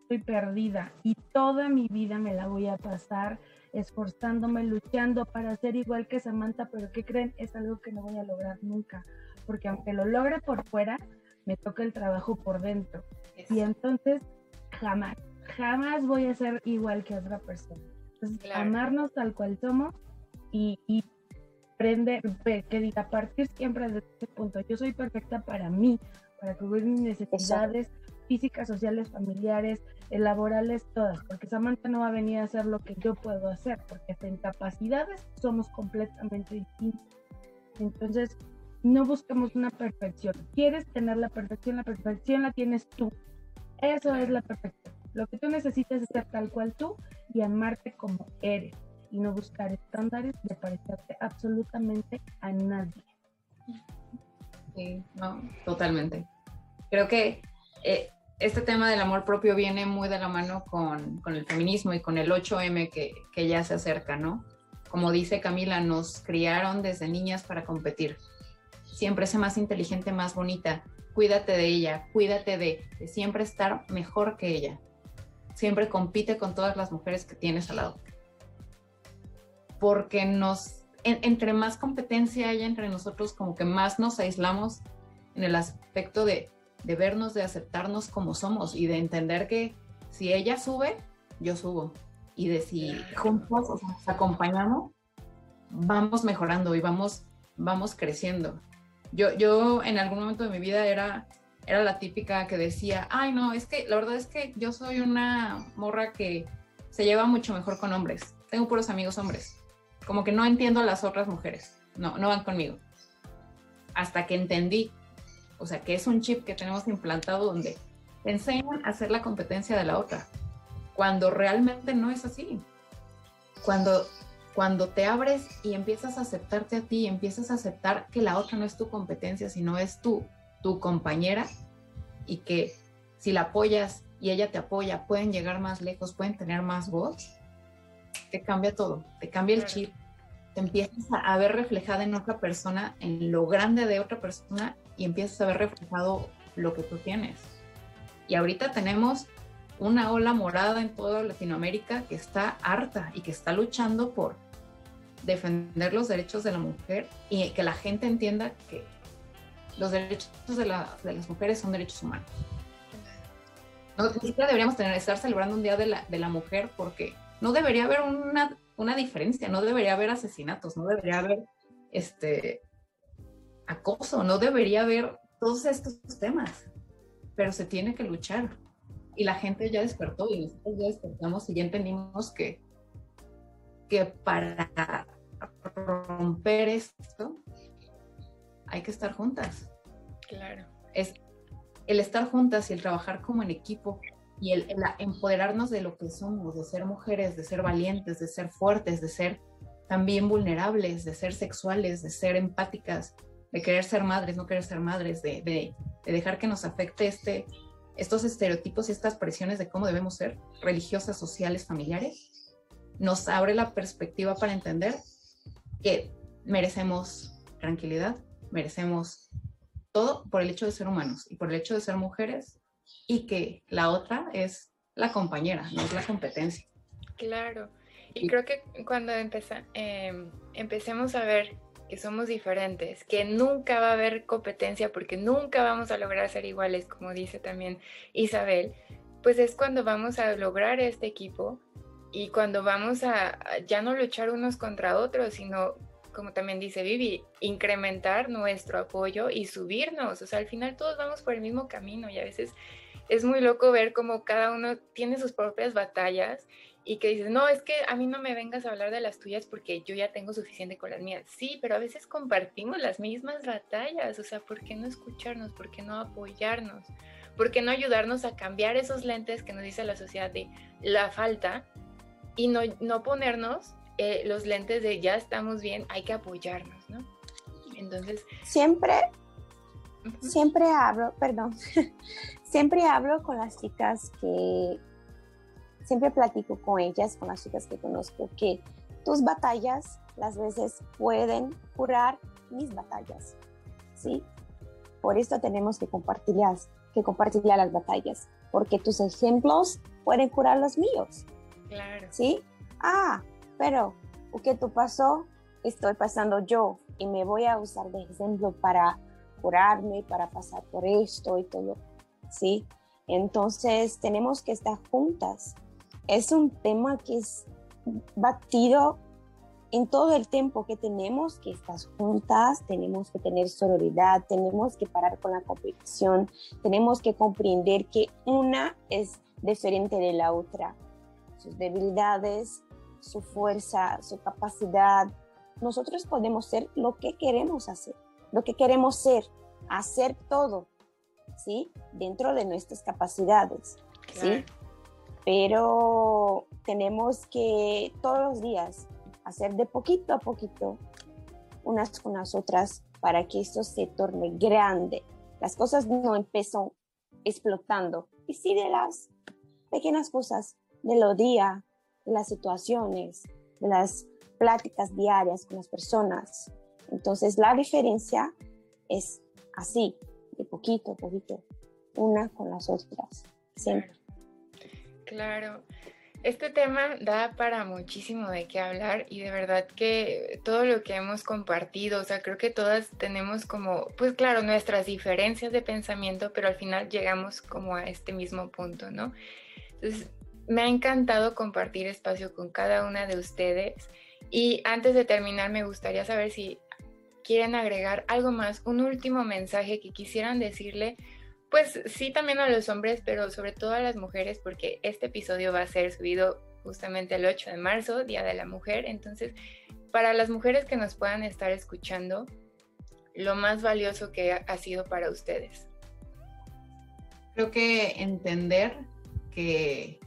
[0.02, 3.38] estoy perdida y toda mi vida me la voy a pasar
[3.72, 7.32] esforzándome, luchando para ser igual que Samantha, pero ¿qué creen?
[7.38, 9.04] Es algo que no voy a lograr nunca,
[9.46, 10.98] porque aunque lo logre por fuera,
[11.44, 13.04] me toca el trabajo por dentro.
[13.50, 14.22] Y entonces
[14.80, 15.16] jamás,
[15.56, 17.93] jamás voy a ser igual que otra persona.
[18.14, 19.94] Entonces, amarnos tal cual somos
[20.50, 21.04] y, y
[21.74, 22.22] aprender,
[22.68, 25.98] que diga, a partir siempre de este punto, yo soy perfecta para mí,
[26.40, 27.90] para cubrir mis necesidades,
[28.28, 32.78] físicas, sociales, familiares, eh, laborales, todas, porque Samantha no va a venir a hacer lo
[32.78, 37.06] que yo puedo hacer, porque hasta en capacidades somos completamente distintos.
[37.78, 38.36] Entonces,
[38.82, 40.34] no buscamos una perfección.
[40.54, 41.76] ¿Quieres tener la perfección?
[41.76, 43.10] La perfección la tienes tú.
[43.80, 44.93] Eso es la perfección.
[45.14, 46.96] Lo que tú necesitas es ser tal cual tú
[47.32, 48.74] y amarte como eres
[49.10, 53.04] y no buscar estándares de parecerte absolutamente a nadie.
[54.74, 56.26] Sí, no, totalmente.
[56.90, 57.40] Creo que
[57.84, 58.10] eh,
[58.40, 62.00] este tema del amor propio viene muy de la mano con, con el feminismo y
[62.00, 64.44] con el 8M que, que, ya se acerca, ¿no?
[64.90, 68.16] Como dice Camila, nos criaron desde niñas para competir.
[68.84, 70.82] Siempre sé más inteligente, más bonita.
[71.14, 74.80] Cuídate de ella, cuídate de, de siempre estar mejor que ella.
[75.54, 77.98] Siempre compite con todas las mujeres que tienes al lado.
[79.78, 84.80] Porque nos entre más competencia haya entre nosotros, como que más nos aislamos
[85.34, 86.50] en el aspecto de,
[86.82, 89.74] de vernos, de aceptarnos como somos y de entender que
[90.10, 90.96] si ella sube,
[91.40, 91.92] yo subo.
[92.36, 94.92] Y de si juntos o sea, nos acompañamos,
[95.70, 97.24] vamos mejorando y vamos,
[97.56, 98.60] vamos creciendo.
[99.12, 101.28] Yo, yo en algún momento de mi vida era,
[101.66, 105.00] era la típica que decía, ay no, es que la verdad es que yo soy
[105.00, 106.46] una morra que
[106.90, 108.34] se lleva mucho mejor con hombres.
[108.50, 109.56] Tengo puros amigos hombres
[110.06, 112.78] como que no entiendo a las otras mujeres, no, no van conmigo.
[113.94, 114.90] Hasta que entendí,
[115.58, 117.78] o sea, que es un chip que tenemos implantado donde
[118.22, 120.26] te enseñan a hacer la competencia de la otra,
[120.94, 122.60] cuando realmente no es así.
[123.64, 124.06] Cuando,
[124.54, 128.58] cuando te abres y empiezas a aceptarte a ti, empiezas a aceptar que la otra
[128.58, 130.26] no es tu competencia, sino es tú,
[130.64, 131.46] tu compañera,
[132.26, 132.74] y que
[133.18, 137.36] si la apoyas y ella te apoya, pueden llegar más lejos, pueden tener más voz,
[138.30, 139.92] te cambia todo, te cambia el chip,
[140.54, 145.04] te empiezas a ver reflejada en otra persona, en lo grande de otra persona y
[145.04, 147.36] empiezas a ver reflejado lo que tú tienes.
[148.26, 149.26] Y ahorita tenemos
[149.78, 154.34] una ola morada en toda Latinoamérica que está harta y que está luchando por
[155.24, 158.93] defender los derechos de la mujer y que la gente entienda que
[159.78, 162.26] los derechos de, las mujeres son derechos humanos.
[163.96, 167.14] No, ni siquiera deberíamos tener, estar celebrando un día de la, de la mujer porque
[167.40, 171.44] no debería haber una, una diferencia, no debería haber asesinatos, no debería haber
[171.92, 172.62] este
[173.66, 176.70] acoso, no debería haber todos estos temas,
[177.36, 178.58] pero se tiene que luchar.
[179.16, 182.60] Y la gente ya despertó y nosotros ya despertamos y ya entendimos que,
[183.88, 185.06] que para
[185.76, 187.43] romper esto
[188.66, 189.70] hay que estar juntas.
[190.28, 190.66] Claro.
[190.94, 191.14] Es
[191.86, 194.00] el estar juntas y el trabajar como en equipo
[194.40, 194.66] y el,
[194.98, 199.08] empoderarnos de lo que somos, de ser mujeres, de ser valientes, de ser fuertes, de
[199.08, 199.40] ser
[199.88, 203.14] también vulnerables, de ser sexuales, de ser empáticas,
[203.52, 205.74] de querer ser madres, no querer ser madres, de, de,
[206.10, 207.46] dejar que nos afecte este,
[207.96, 212.30] estos estereotipos y estas presiones de cómo debemos ser, religiosas, sociales, familiares,
[212.98, 214.96] nos abre la perspectiva para entender
[215.82, 216.12] que
[216.44, 218.16] merecemos tranquilidad,
[218.54, 219.28] merecemos
[219.92, 222.60] todo por el hecho de ser humanos y por el hecho de ser mujeres
[223.06, 226.66] y que la otra es la compañera, no es la competencia.
[227.16, 227.68] Claro,
[228.14, 231.56] y creo que cuando em, empecemos a ver
[231.88, 236.44] que somos diferentes, que nunca va a haber competencia porque nunca vamos a lograr ser
[236.44, 237.78] iguales, como dice también
[238.12, 238.72] Isabel,
[239.22, 241.58] pues es cuando vamos a lograr este equipo
[242.12, 245.74] y cuando vamos a ya no luchar unos contra otros, sino
[246.14, 250.22] como también dice Vivi, incrementar nuestro apoyo y subirnos.
[250.22, 252.54] O sea, al final todos vamos por el mismo camino y a veces
[253.08, 256.46] es muy loco ver cómo cada uno tiene sus propias batallas
[256.86, 259.18] y que dices, no, es que a mí no me vengas a hablar de las
[259.18, 261.24] tuyas porque yo ya tengo suficiente con las mías.
[261.26, 265.52] Sí, pero a veces compartimos las mismas batallas, o sea, ¿por qué no escucharnos?
[265.52, 266.86] ¿Por qué no apoyarnos?
[267.36, 270.48] ¿Por qué no ayudarnos a cambiar esos lentes que nos dice la sociedad de
[270.82, 271.64] la falta
[272.36, 277.04] y no, no ponernos eh, los lentes de ya estamos bien, hay que apoyarnos, ¿no?
[277.76, 278.24] Entonces...
[278.42, 279.10] Siempre,
[280.20, 281.54] siempre hablo, perdón,
[282.42, 284.78] siempre hablo con las chicas que,
[285.84, 288.60] siempre platico con ellas, con las chicas que conozco, que
[289.04, 292.18] tus batallas las veces pueden curar
[292.50, 293.36] mis batallas,
[293.94, 294.22] ¿sí?
[295.00, 300.78] Por esto tenemos que compartirlas, que compartir las batallas, porque tus ejemplos pueden curar los
[300.78, 301.26] míos.
[301.68, 302.06] Claro.
[302.10, 302.42] ¿Sí?
[302.80, 303.22] Ah,
[303.58, 303.94] pero
[304.42, 305.24] ¿qué tú pasó?
[305.62, 308.98] Estoy pasando yo y me voy a usar de ejemplo para
[309.40, 311.76] curarme, para pasar por esto y todo.
[312.30, 312.66] ¿sí?
[313.06, 315.54] Entonces tenemos que estar juntas.
[316.06, 317.46] Es un tema que es
[318.16, 318.98] batido
[319.70, 324.86] en todo el tiempo que tenemos que estar juntas, tenemos que tener sororidad, tenemos que
[324.86, 326.30] parar con la competición,
[326.62, 330.76] tenemos que comprender que una es diferente de la otra.
[331.38, 332.62] Sus debilidades,
[333.04, 335.08] su fuerza, su capacidad.
[335.60, 337.94] Nosotros podemos ser lo que queremos hacer,
[338.32, 339.24] lo que queremos ser,
[339.68, 340.66] hacer todo,
[341.36, 341.70] ¿sí?
[341.92, 343.76] Dentro de nuestras capacidades,
[344.14, 344.44] ¿sí?
[345.24, 348.88] Pero tenemos que todos los días
[349.24, 350.78] hacer de poquito a poquito
[351.62, 355.02] unas con las otras para que esto se torne grande.
[355.40, 356.70] Las cosas no empiezan
[357.24, 359.08] explotando, y sí de las
[359.70, 361.64] pequeñas cosas de lo día,
[362.04, 363.22] las situaciones,
[363.60, 364.06] de las
[364.38, 366.50] pláticas diarias con las personas.
[366.90, 368.32] Entonces la diferencia
[368.88, 369.22] es
[369.56, 369.96] así,
[370.36, 371.42] de poquito a poquito,
[371.96, 373.24] una con las otras,
[373.56, 373.92] siempre.
[375.06, 375.62] Claro.
[376.22, 380.94] Este tema da para muchísimo de qué hablar y de verdad que todo lo que
[380.94, 386.32] hemos compartido, o sea, creo que todas tenemos como, pues claro, nuestras diferencias de pensamiento,
[386.32, 389.12] pero al final llegamos como a este mismo punto, ¿no?
[389.74, 390.08] Entonces,
[390.48, 393.74] me ha encantado compartir espacio con cada una de ustedes
[394.30, 396.58] y antes de terminar me gustaría saber si
[397.22, 400.96] quieren agregar algo más, un último mensaje que quisieran decirle
[401.54, 405.52] pues sí también a los hombres, pero sobre todo a las mujeres, porque este episodio
[405.52, 408.86] va a ser subido justamente el 8 de marzo, Día de la Mujer.
[408.86, 409.34] Entonces,
[409.92, 412.26] para las mujeres que nos puedan estar escuchando,
[413.14, 415.68] lo más valioso que ha sido para ustedes.
[417.36, 418.76] Creo que entender
[419.30, 420.00] que,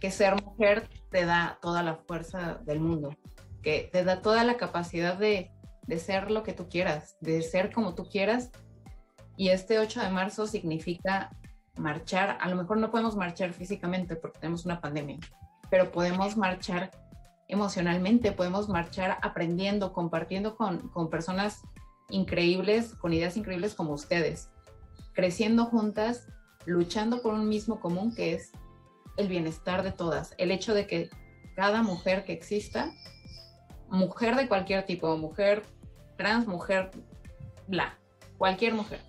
[0.00, 3.16] que ser mujer te da toda la fuerza del mundo,
[3.62, 5.50] que te da toda la capacidad de,
[5.86, 8.50] de ser lo que tú quieras, de ser como tú quieras.
[9.36, 11.30] Y este 8 de marzo significa
[11.76, 15.18] marchar, a lo mejor no podemos marchar físicamente porque tenemos una pandemia,
[15.70, 16.90] pero podemos marchar
[17.48, 21.62] emocionalmente, podemos marchar aprendiendo, compartiendo con, con personas
[22.10, 24.48] increíbles, con ideas increíbles como ustedes,
[25.12, 26.28] creciendo juntas,
[26.64, 28.52] luchando por un mismo común que es
[29.16, 31.10] el bienestar de todas, el hecho de que
[31.54, 32.92] cada mujer que exista,
[33.88, 35.62] mujer de cualquier tipo, mujer
[36.16, 36.90] trans, mujer
[37.66, 37.98] bla,
[38.38, 39.00] cualquier mujer,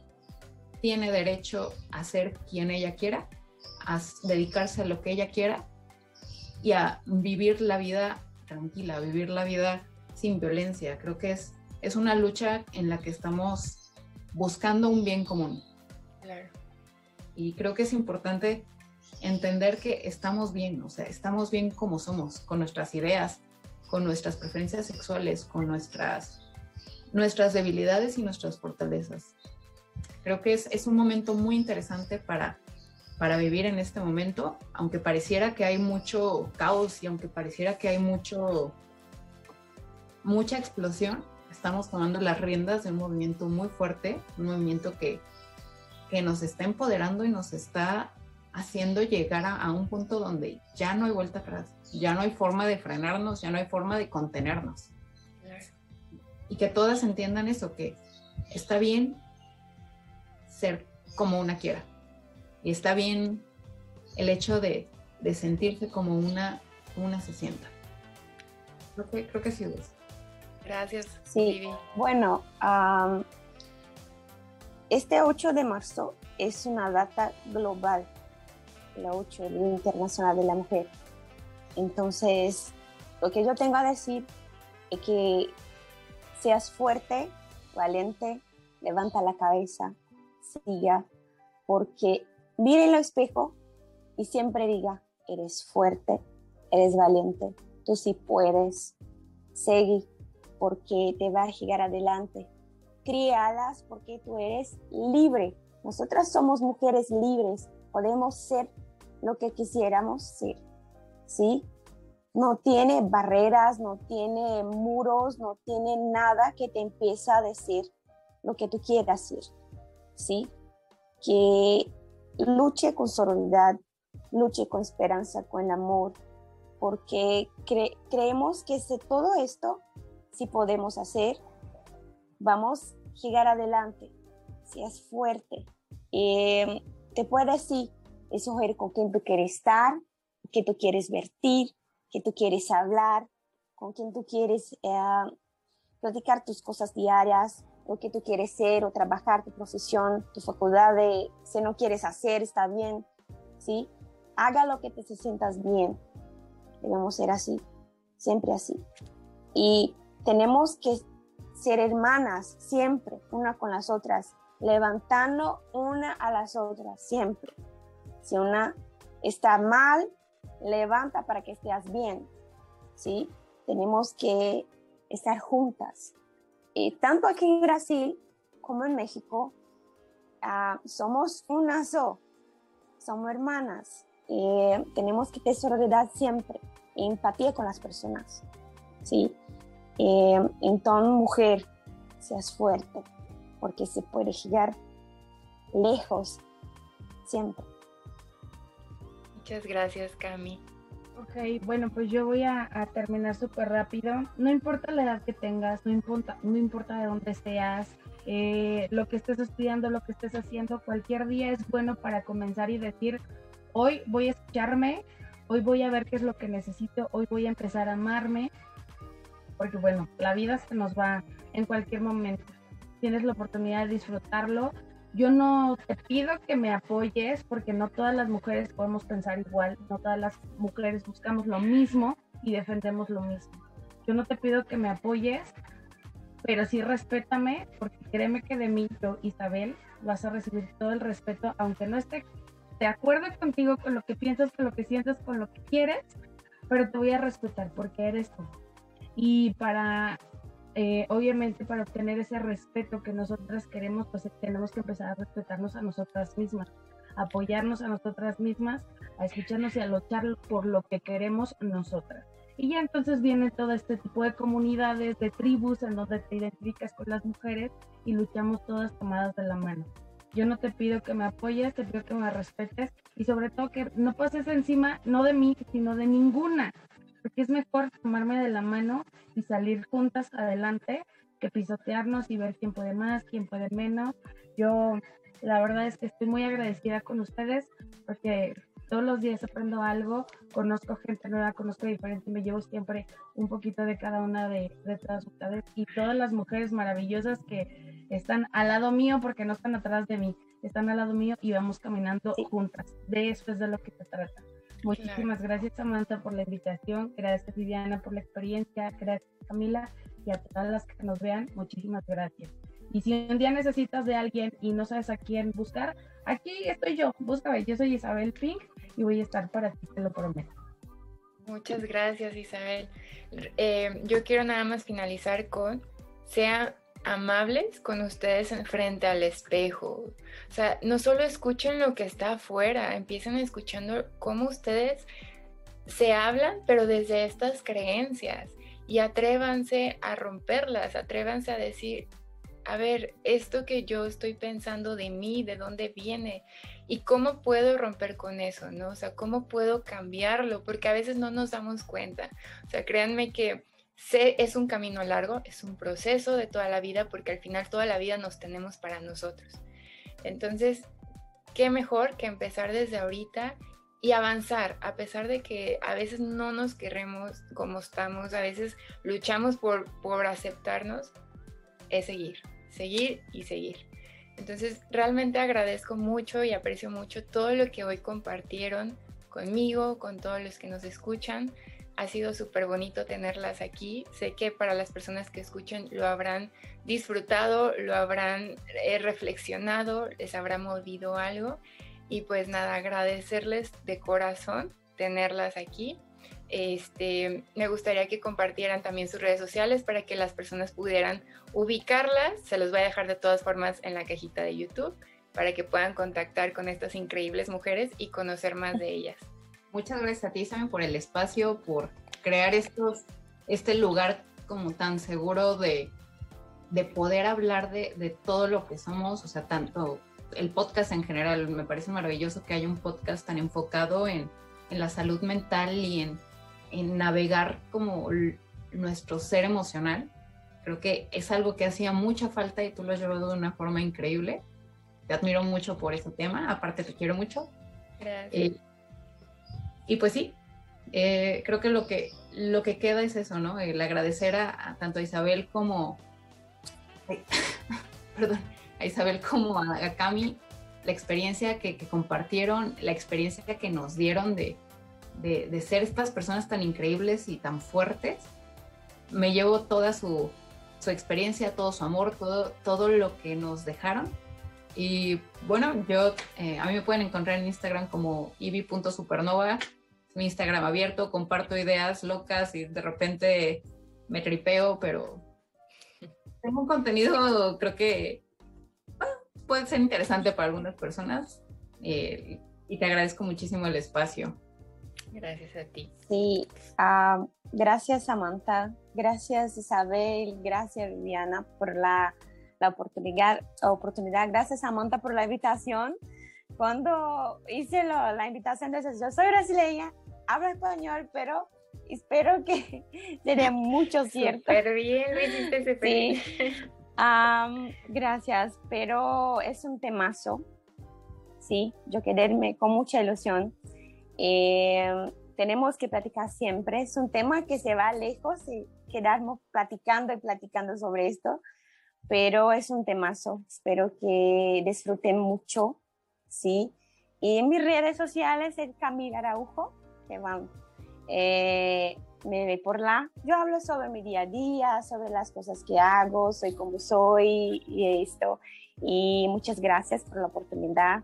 [0.82, 3.28] tiene derecho a ser quien ella quiera,
[3.86, 5.68] a dedicarse a lo que ella quiera
[6.62, 10.98] y a vivir la vida tranquila, vivir la vida sin violencia.
[10.98, 13.94] Creo que es, es una lucha en la que estamos
[14.34, 15.64] buscando un bien común.
[17.36, 18.66] Y creo que es importante
[19.22, 23.40] entender que estamos bien, o sea, estamos bien como somos, con nuestras ideas,
[23.88, 26.42] con nuestras preferencias sexuales, con nuestras,
[27.14, 29.36] nuestras debilidades y nuestras fortalezas.
[30.24, 32.60] Creo que es, es un momento muy interesante para,
[33.18, 37.88] para vivir en este momento, aunque pareciera que hay mucho caos y aunque pareciera que
[37.88, 38.72] hay mucho,
[40.24, 45.20] mucha explosión, estamos tomando las riendas de un movimiento muy fuerte, un movimiento que,
[46.10, 48.12] que nos está empoderando y nos está
[48.58, 52.32] haciendo llegar a, a, un punto donde ya no hay vuelta atrás, ya no hay
[52.32, 54.90] forma de frenarnos, ya no hay forma de contenernos.
[56.50, 57.96] Y que todas entiendan eso, que
[58.54, 59.18] está bien
[60.50, 61.84] ser como una quiera.
[62.64, 63.44] Y está bien
[64.16, 64.90] el hecho de,
[65.34, 66.62] sentirse como una,
[66.96, 67.68] una se sienta.
[68.96, 69.92] Creo que, creo que sí es.
[70.64, 71.08] Gracias.
[71.24, 72.44] Sí, bueno,
[74.90, 78.08] este 8 de marzo es una data global,
[78.98, 80.88] la 8, el Día Internacional de la Mujer.
[81.76, 82.74] Entonces,
[83.22, 84.26] lo que yo tengo a decir
[84.90, 85.48] es que
[86.40, 87.30] seas fuerte,
[87.76, 88.42] valiente,
[88.82, 89.94] levanta la cabeza,
[90.42, 91.06] siga,
[91.66, 92.26] porque
[92.58, 93.54] mire el espejo
[94.18, 96.22] y siempre diga, eres fuerte,
[96.72, 97.56] eres valiente,
[97.86, 98.96] tú sí puedes,
[99.54, 100.08] seguir
[100.60, 102.48] porque te va a llegar adelante.
[103.04, 105.56] Críalas porque tú eres libre.
[105.84, 108.70] Nosotras somos mujeres libres, podemos ser
[109.22, 110.56] lo que quisiéramos ser,
[111.26, 111.64] ¿sí?
[112.34, 117.86] No tiene barreras, no tiene muros, no tiene nada que te empiece a decir
[118.44, 119.44] lo que tú quieras ser.
[120.18, 120.50] ¿sí?
[121.24, 121.92] Que
[122.40, 123.80] luche con sororidad,
[124.32, 126.14] luche con esperanza, con amor,
[126.80, 127.48] porque
[128.10, 129.80] creemos que de todo esto,
[130.32, 131.38] si podemos hacer,
[132.40, 134.12] vamos a llegar adelante,
[134.64, 135.66] seas fuerte.
[136.12, 136.82] Eh,
[137.16, 137.72] te puedes
[138.32, 139.94] escoger con quién tú quieres estar,
[140.52, 141.70] que tú quieres vertir,
[142.10, 143.28] que tú quieres hablar,
[143.76, 145.32] con quién tú quieres eh,
[146.00, 150.96] platicar tus cosas diarias, lo que tú quieres ser o trabajar, tu profesión, tu facultad
[150.96, 153.06] de si no quieres hacer, está bien,
[153.60, 153.90] ¿sí?
[154.36, 156.00] Haga lo que te sientas bien.
[156.82, 157.60] Debemos ser así.
[158.18, 158.76] siempre así.
[159.54, 159.96] Y
[160.26, 160.98] tenemos que
[161.56, 167.54] ser hermanas siempre, una con las otras, levantando una a las otras siempre.
[168.28, 168.76] Si una
[169.24, 170.06] está mal,
[170.60, 172.28] levanta para que estés bien,
[172.94, 173.30] ¿sí?
[173.66, 174.68] Tenemos que
[175.08, 176.14] estar juntas.
[176.74, 178.20] Y tanto aquí en Brasil
[178.60, 179.54] como en México,
[180.42, 182.20] ah, somos una so,
[182.98, 184.06] somos hermanas.
[184.28, 186.60] y tenemos que tener solidaridad siempre,
[186.98, 188.44] empatía con las personas,
[189.04, 189.34] ¿sí?
[189.98, 191.66] entonces, mujer,
[192.20, 193.04] seas fuerte,
[193.62, 194.76] porque se puede llegar
[195.74, 196.42] lejos
[197.26, 197.77] siempre.
[199.48, 200.60] Muchas gracias, Cami.
[201.18, 204.14] Ok, bueno, pues yo voy a, terminar súper rápido.
[204.36, 207.96] No importa la edad que tengas, no importa, no importa de dónde seas,
[208.26, 212.70] eh, lo que estés estudiando, lo que estés haciendo, cualquier día es bueno para comenzar
[212.72, 213.22] y decir,
[213.72, 215.06] hoy voy a escucharme,
[215.48, 218.52] hoy voy a ver qué es lo que necesito, hoy voy a empezar a amarme,
[219.56, 222.44] porque bueno, la vida se nos va en cualquier momento.
[223.00, 224.74] Tienes la oportunidad de disfrutarlo
[225.18, 229.78] yo no te pido que me apoyes porque no todas las mujeres podemos pensar igual,
[229.90, 233.54] no todas las mujeres buscamos lo mismo y defendemos lo mismo.
[234.06, 235.54] Yo no te pido que me apoyes,
[236.44, 241.00] pero sí respétame porque créeme que de mí, yo, Isabel, vas a recibir todo el
[241.00, 242.24] respeto, aunque no esté
[242.80, 246.06] de acuerdo contigo con lo que piensas, con lo que sientes, con lo que quieres,
[246.70, 248.48] pero te voy a respetar porque eres tú.
[249.16, 250.20] Y para
[250.80, 255.76] eh, obviamente para obtener ese respeto que nosotras queremos, pues tenemos que empezar a respetarnos
[255.76, 256.72] a nosotras mismas,
[257.16, 258.86] apoyarnos a nosotras mismas,
[259.18, 262.28] a escucharnos y a luchar por lo que queremos nosotras.
[262.58, 266.94] Y ya entonces viene todo este tipo de comunidades, de tribus, en donde te identificas
[266.94, 267.72] con las mujeres
[268.06, 269.84] y luchamos todas tomadas de la mano.
[270.36, 273.72] Yo no te pido que me apoyes, te pido que me respetes y sobre todo
[273.72, 276.72] que no pases encima, no de mí, sino de ninguna,
[277.28, 279.04] porque es mejor tomarme de la mano
[279.36, 281.04] y salir juntas adelante
[281.42, 284.16] que pisotearnos y ver quién puede más, quién puede menos.
[284.58, 284.98] Yo
[285.42, 287.68] la verdad es que estoy muy agradecida con ustedes
[288.06, 288.54] porque
[288.90, 293.06] todos los días aprendo algo, conozco gente nueva, conozco diferente, me llevo siempre
[293.36, 298.06] un poquito de cada una de, de todas ustedes y todas las mujeres maravillosas que
[298.10, 301.52] están al lado mío porque no están atrás de mí, están al lado mío y
[301.52, 302.96] vamos caminando juntas.
[303.10, 304.42] De eso es de lo que se trata.
[304.84, 309.92] Muchísimas gracias Samantha por la invitación, gracias Viviana por la experiencia, gracias Camila
[310.26, 312.52] y a todas las que nos vean, muchísimas gracias.
[312.92, 315.96] Y si un día necesitas de alguien y no sabes a quién buscar,
[316.26, 318.64] aquí estoy yo, búscame, yo soy Isabel Pink
[318.96, 320.52] y voy a estar para ti, te lo prometo.
[321.46, 322.90] Muchas gracias Isabel.
[323.58, 325.82] Eh, yo quiero nada más finalizar con,
[326.26, 326.76] sea
[327.08, 330.14] amables con ustedes frente al espejo.
[330.50, 335.08] O sea, no solo escuchen lo que está afuera, empiecen escuchando cómo ustedes
[335.86, 338.52] se hablan, pero desde estas creencias.
[338.88, 342.08] Y atrévanse a romperlas, atrévanse a decir,
[342.66, 346.44] a ver, esto que yo estoy pensando de mí, de dónde viene
[346.90, 348.90] y cómo puedo romper con eso, ¿no?
[348.90, 352.30] O sea, cómo puedo cambiarlo, porque a veces no nos damos cuenta.
[352.66, 353.64] O sea, créanme que
[353.98, 357.70] sé, es un camino largo, es un proceso de toda la vida, porque al final
[357.70, 359.60] toda la vida nos tenemos para nosotros.
[360.24, 360.84] Entonces,
[361.54, 363.56] qué mejor que empezar desde ahorita
[364.00, 368.78] y avanzar, a pesar de que a veces no nos queremos como estamos, a veces
[369.04, 371.12] luchamos por, por aceptarnos,
[371.90, 372.38] es seguir,
[372.70, 373.88] seguir y seguir.
[374.38, 378.96] Entonces, realmente agradezco mucho y aprecio mucho todo lo que hoy compartieron
[379.30, 381.52] conmigo, con todos los que nos escuchan
[381.98, 384.06] ha sido súper bonito tenerlas aquí.
[384.14, 386.52] Sé que para las personas que escuchen lo habrán
[386.86, 391.60] disfrutado, lo habrán eh, reflexionado, les habrá movido algo.
[392.08, 396.00] Y pues nada, agradecerles de corazón tenerlas aquí.
[396.50, 402.40] Este, me gustaría que compartieran también sus redes sociales para que las personas pudieran ubicarlas.
[402.44, 404.96] Se los voy a dejar de todas formas en la cajita de YouTube
[405.34, 409.18] para que puedan contactar con estas increíbles mujeres y conocer más de ellas.
[409.72, 411.90] Muchas gracias a ti, Sammy, por el espacio, por
[412.24, 413.04] crear estos,
[413.48, 415.92] este lugar como tan seguro de,
[416.72, 420.00] de poder hablar de, de, todo lo que somos, o sea, tanto
[420.36, 424.30] el podcast en general, me parece maravilloso que haya un podcast tan enfocado en,
[424.70, 426.20] en la salud mental y en,
[426.72, 428.10] en navegar como
[428.72, 430.10] nuestro ser emocional.
[430.64, 433.54] Creo que es algo que hacía mucha falta y tú lo has llevado de una
[433.54, 434.42] forma increíble.
[435.08, 437.50] Te admiro mucho por ese tema, aparte te quiero mucho.
[438.00, 438.34] Gracias.
[438.34, 438.58] Eh,
[439.88, 440.34] y pues sí,
[440.92, 443.60] eh, creo que lo, que lo que queda es eso, ¿no?
[443.60, 445.98] El agradecer a, tanto a Isabel como,
[448.16, 448.40] perdón,
[448.80, 450.38] a Isabel como a, Cami
[450.86, 454.56] la experiencia que, compartieron, la experiencia que nos dieron de,
[455.22, 458.20] de, ser estas personas tan increíbles y tan fuertes,
[459.12, 460.32] me llevo toda su,
[460.80, 464.10] su experiencia, todo su amor, todo, todo lo que nos dejaron.
[464.76, 469.60] Y bueno, yo, eh, a mí me pueden encontrar en Instagram como ibi.supernova,
[470.18, 473.62] mi Instagram abierto, comparto ideas locas y de repente
[474.10, 475.22] me tripeo, pero
[476.42, 478.24] tengo un contenido, creo que
[479.46, 481.44] puede ser interesante para algunas personas
[481.84, 484.36] eh, y te agradezco muchísimo el espacio.
[485.12, 485.94] Gracias a ti.
[486.10, 486.48] Sí,
[486.80, 492.16] ah, gracias Samantha, gracias Isabel, gracias Viviana por la,
[492.60, 495.96] la oportunidad, oportunidad, gracias Samantha por la invitación.
[496.58, 499.94] Cuando hice la invitación, de yo soy brasileña,
[500.28, 501.48] hablo español, pero
[501.90, 502.84] espero que
[503.24, 504.40] sería mucho cierto.
[504.40, 506.22] Súper bien, lo hiciste sí.
[507.90, 510.44] gracias, pero es un temazo,
[511.40, 513.56] sí, yo quedarme con mucha ilusión.
[514.18, 520.14] Eh, tenemos que platicar siempre, es un tema que se va lejos y quedarnos platicando
[520.14, 521.42] y platicando sobre esto,
[522.10, 525.80] pero es un temazo, espero que disfruten mucho,
[526.28, 526.74] sí.
[527.20, 529.74] Y en mis redes sociales, el Camila Araujo,
[530.08, 530.50] que van
[531.08, 533.10] eh, me ve por la.
[533.24, 537.64] Yo hablo sobre mi día a día, sobre las cosas que hago, soy como soy
[537.68, 538.40] y esto.
[538.82, 541.04] Y muchas gracias por la oportunidad.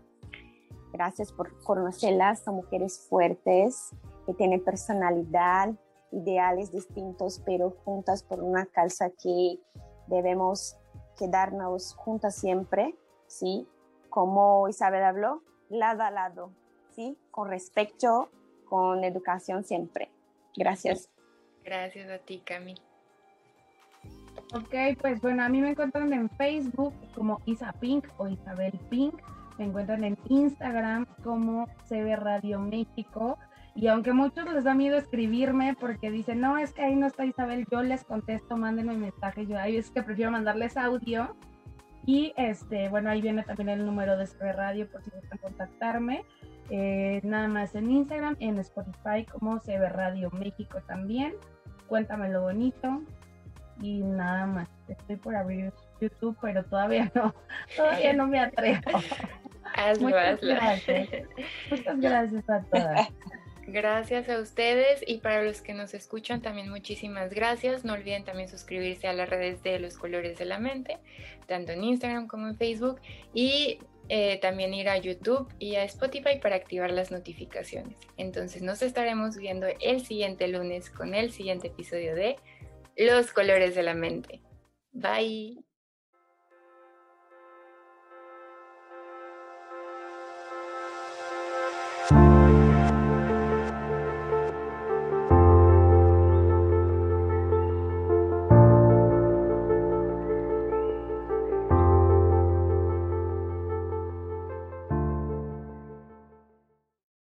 [0.92, 2.40] Gracias por conocerlas.
[2.44, 3.90] Son mujeres fuertes
[4.26, 5.72] que tienen personalidad,
[6.12, 9.58] ideales distintos, pero juntas por una causa que
[10.06, 10.76] debemos
[11.16, 12.94] quedarnos juntas siempre,
[13.26, 13.66] ¿sí?
[14.10, 16.50] Como Isabel habló, lado a lado,
[16.94, 17.18] ¿sí?
[17.30, 18.28] Con respeto,
[18.74, 20.10] con educación siempre.
[20.56, 21.08] Gracias.
[21.64, 22.74] Gracias a ti, Cami.
[24.52, 29.14] Ok, pues bueno, a mí me encuentran en Facebook como Isa Pink o Isabel Pink.
[29.58, 33.38] Me encuentran en Instagram como CB Radio México.
[33.76, 37.24] Y aunque muchos les da miedo escribirme porque dicen, no, es que ahí no está
[37.24, 39.46] Isabel, yo les contesto, mándenme mensaje.
[39.46, 41.36] Yo ahí es que prefiero mandarles audio.
[42.06, 46.24] Y este, bueno, ahí viene también el número de CB Radio por si gustan contactarme.
[46.70, 51.34] Eh, nada más en Instagram, en Spotify como CB Radio México también.
[51.88, 53.02] Cuéntame lo bonito.
[53.80, 54.68] Y nada más.
[54.88, 57.34] Estoy por abrir YouTube, pero todavía no,
[57.76, 58.80] todavía no me atrevo.
[60.00, 61.08] Muchas gracias.
[61.70, 63.08] Muchas gracias a todas.
[63.66, 67.84] Gracias a ustedes y para los que nos escuchan también muchísimas gracias.
[67.84, 70.98] No olviden también suscribirse a las redes de los colores de la mente,
[71.46, 73.00] tanto en Instagram como en Facebook.
[73.32, 73.78] Y
[74.08, 77.96] eh, también ir a YouTube y a Spotify para activar las notificaciones.
[78.16, 82.36] Entonces nos estaremos viendo el siguiente lunes con el siguiente episodio de
[82.96, 84.40] Los colores de la mente.
[84.92, 85.73] Bye.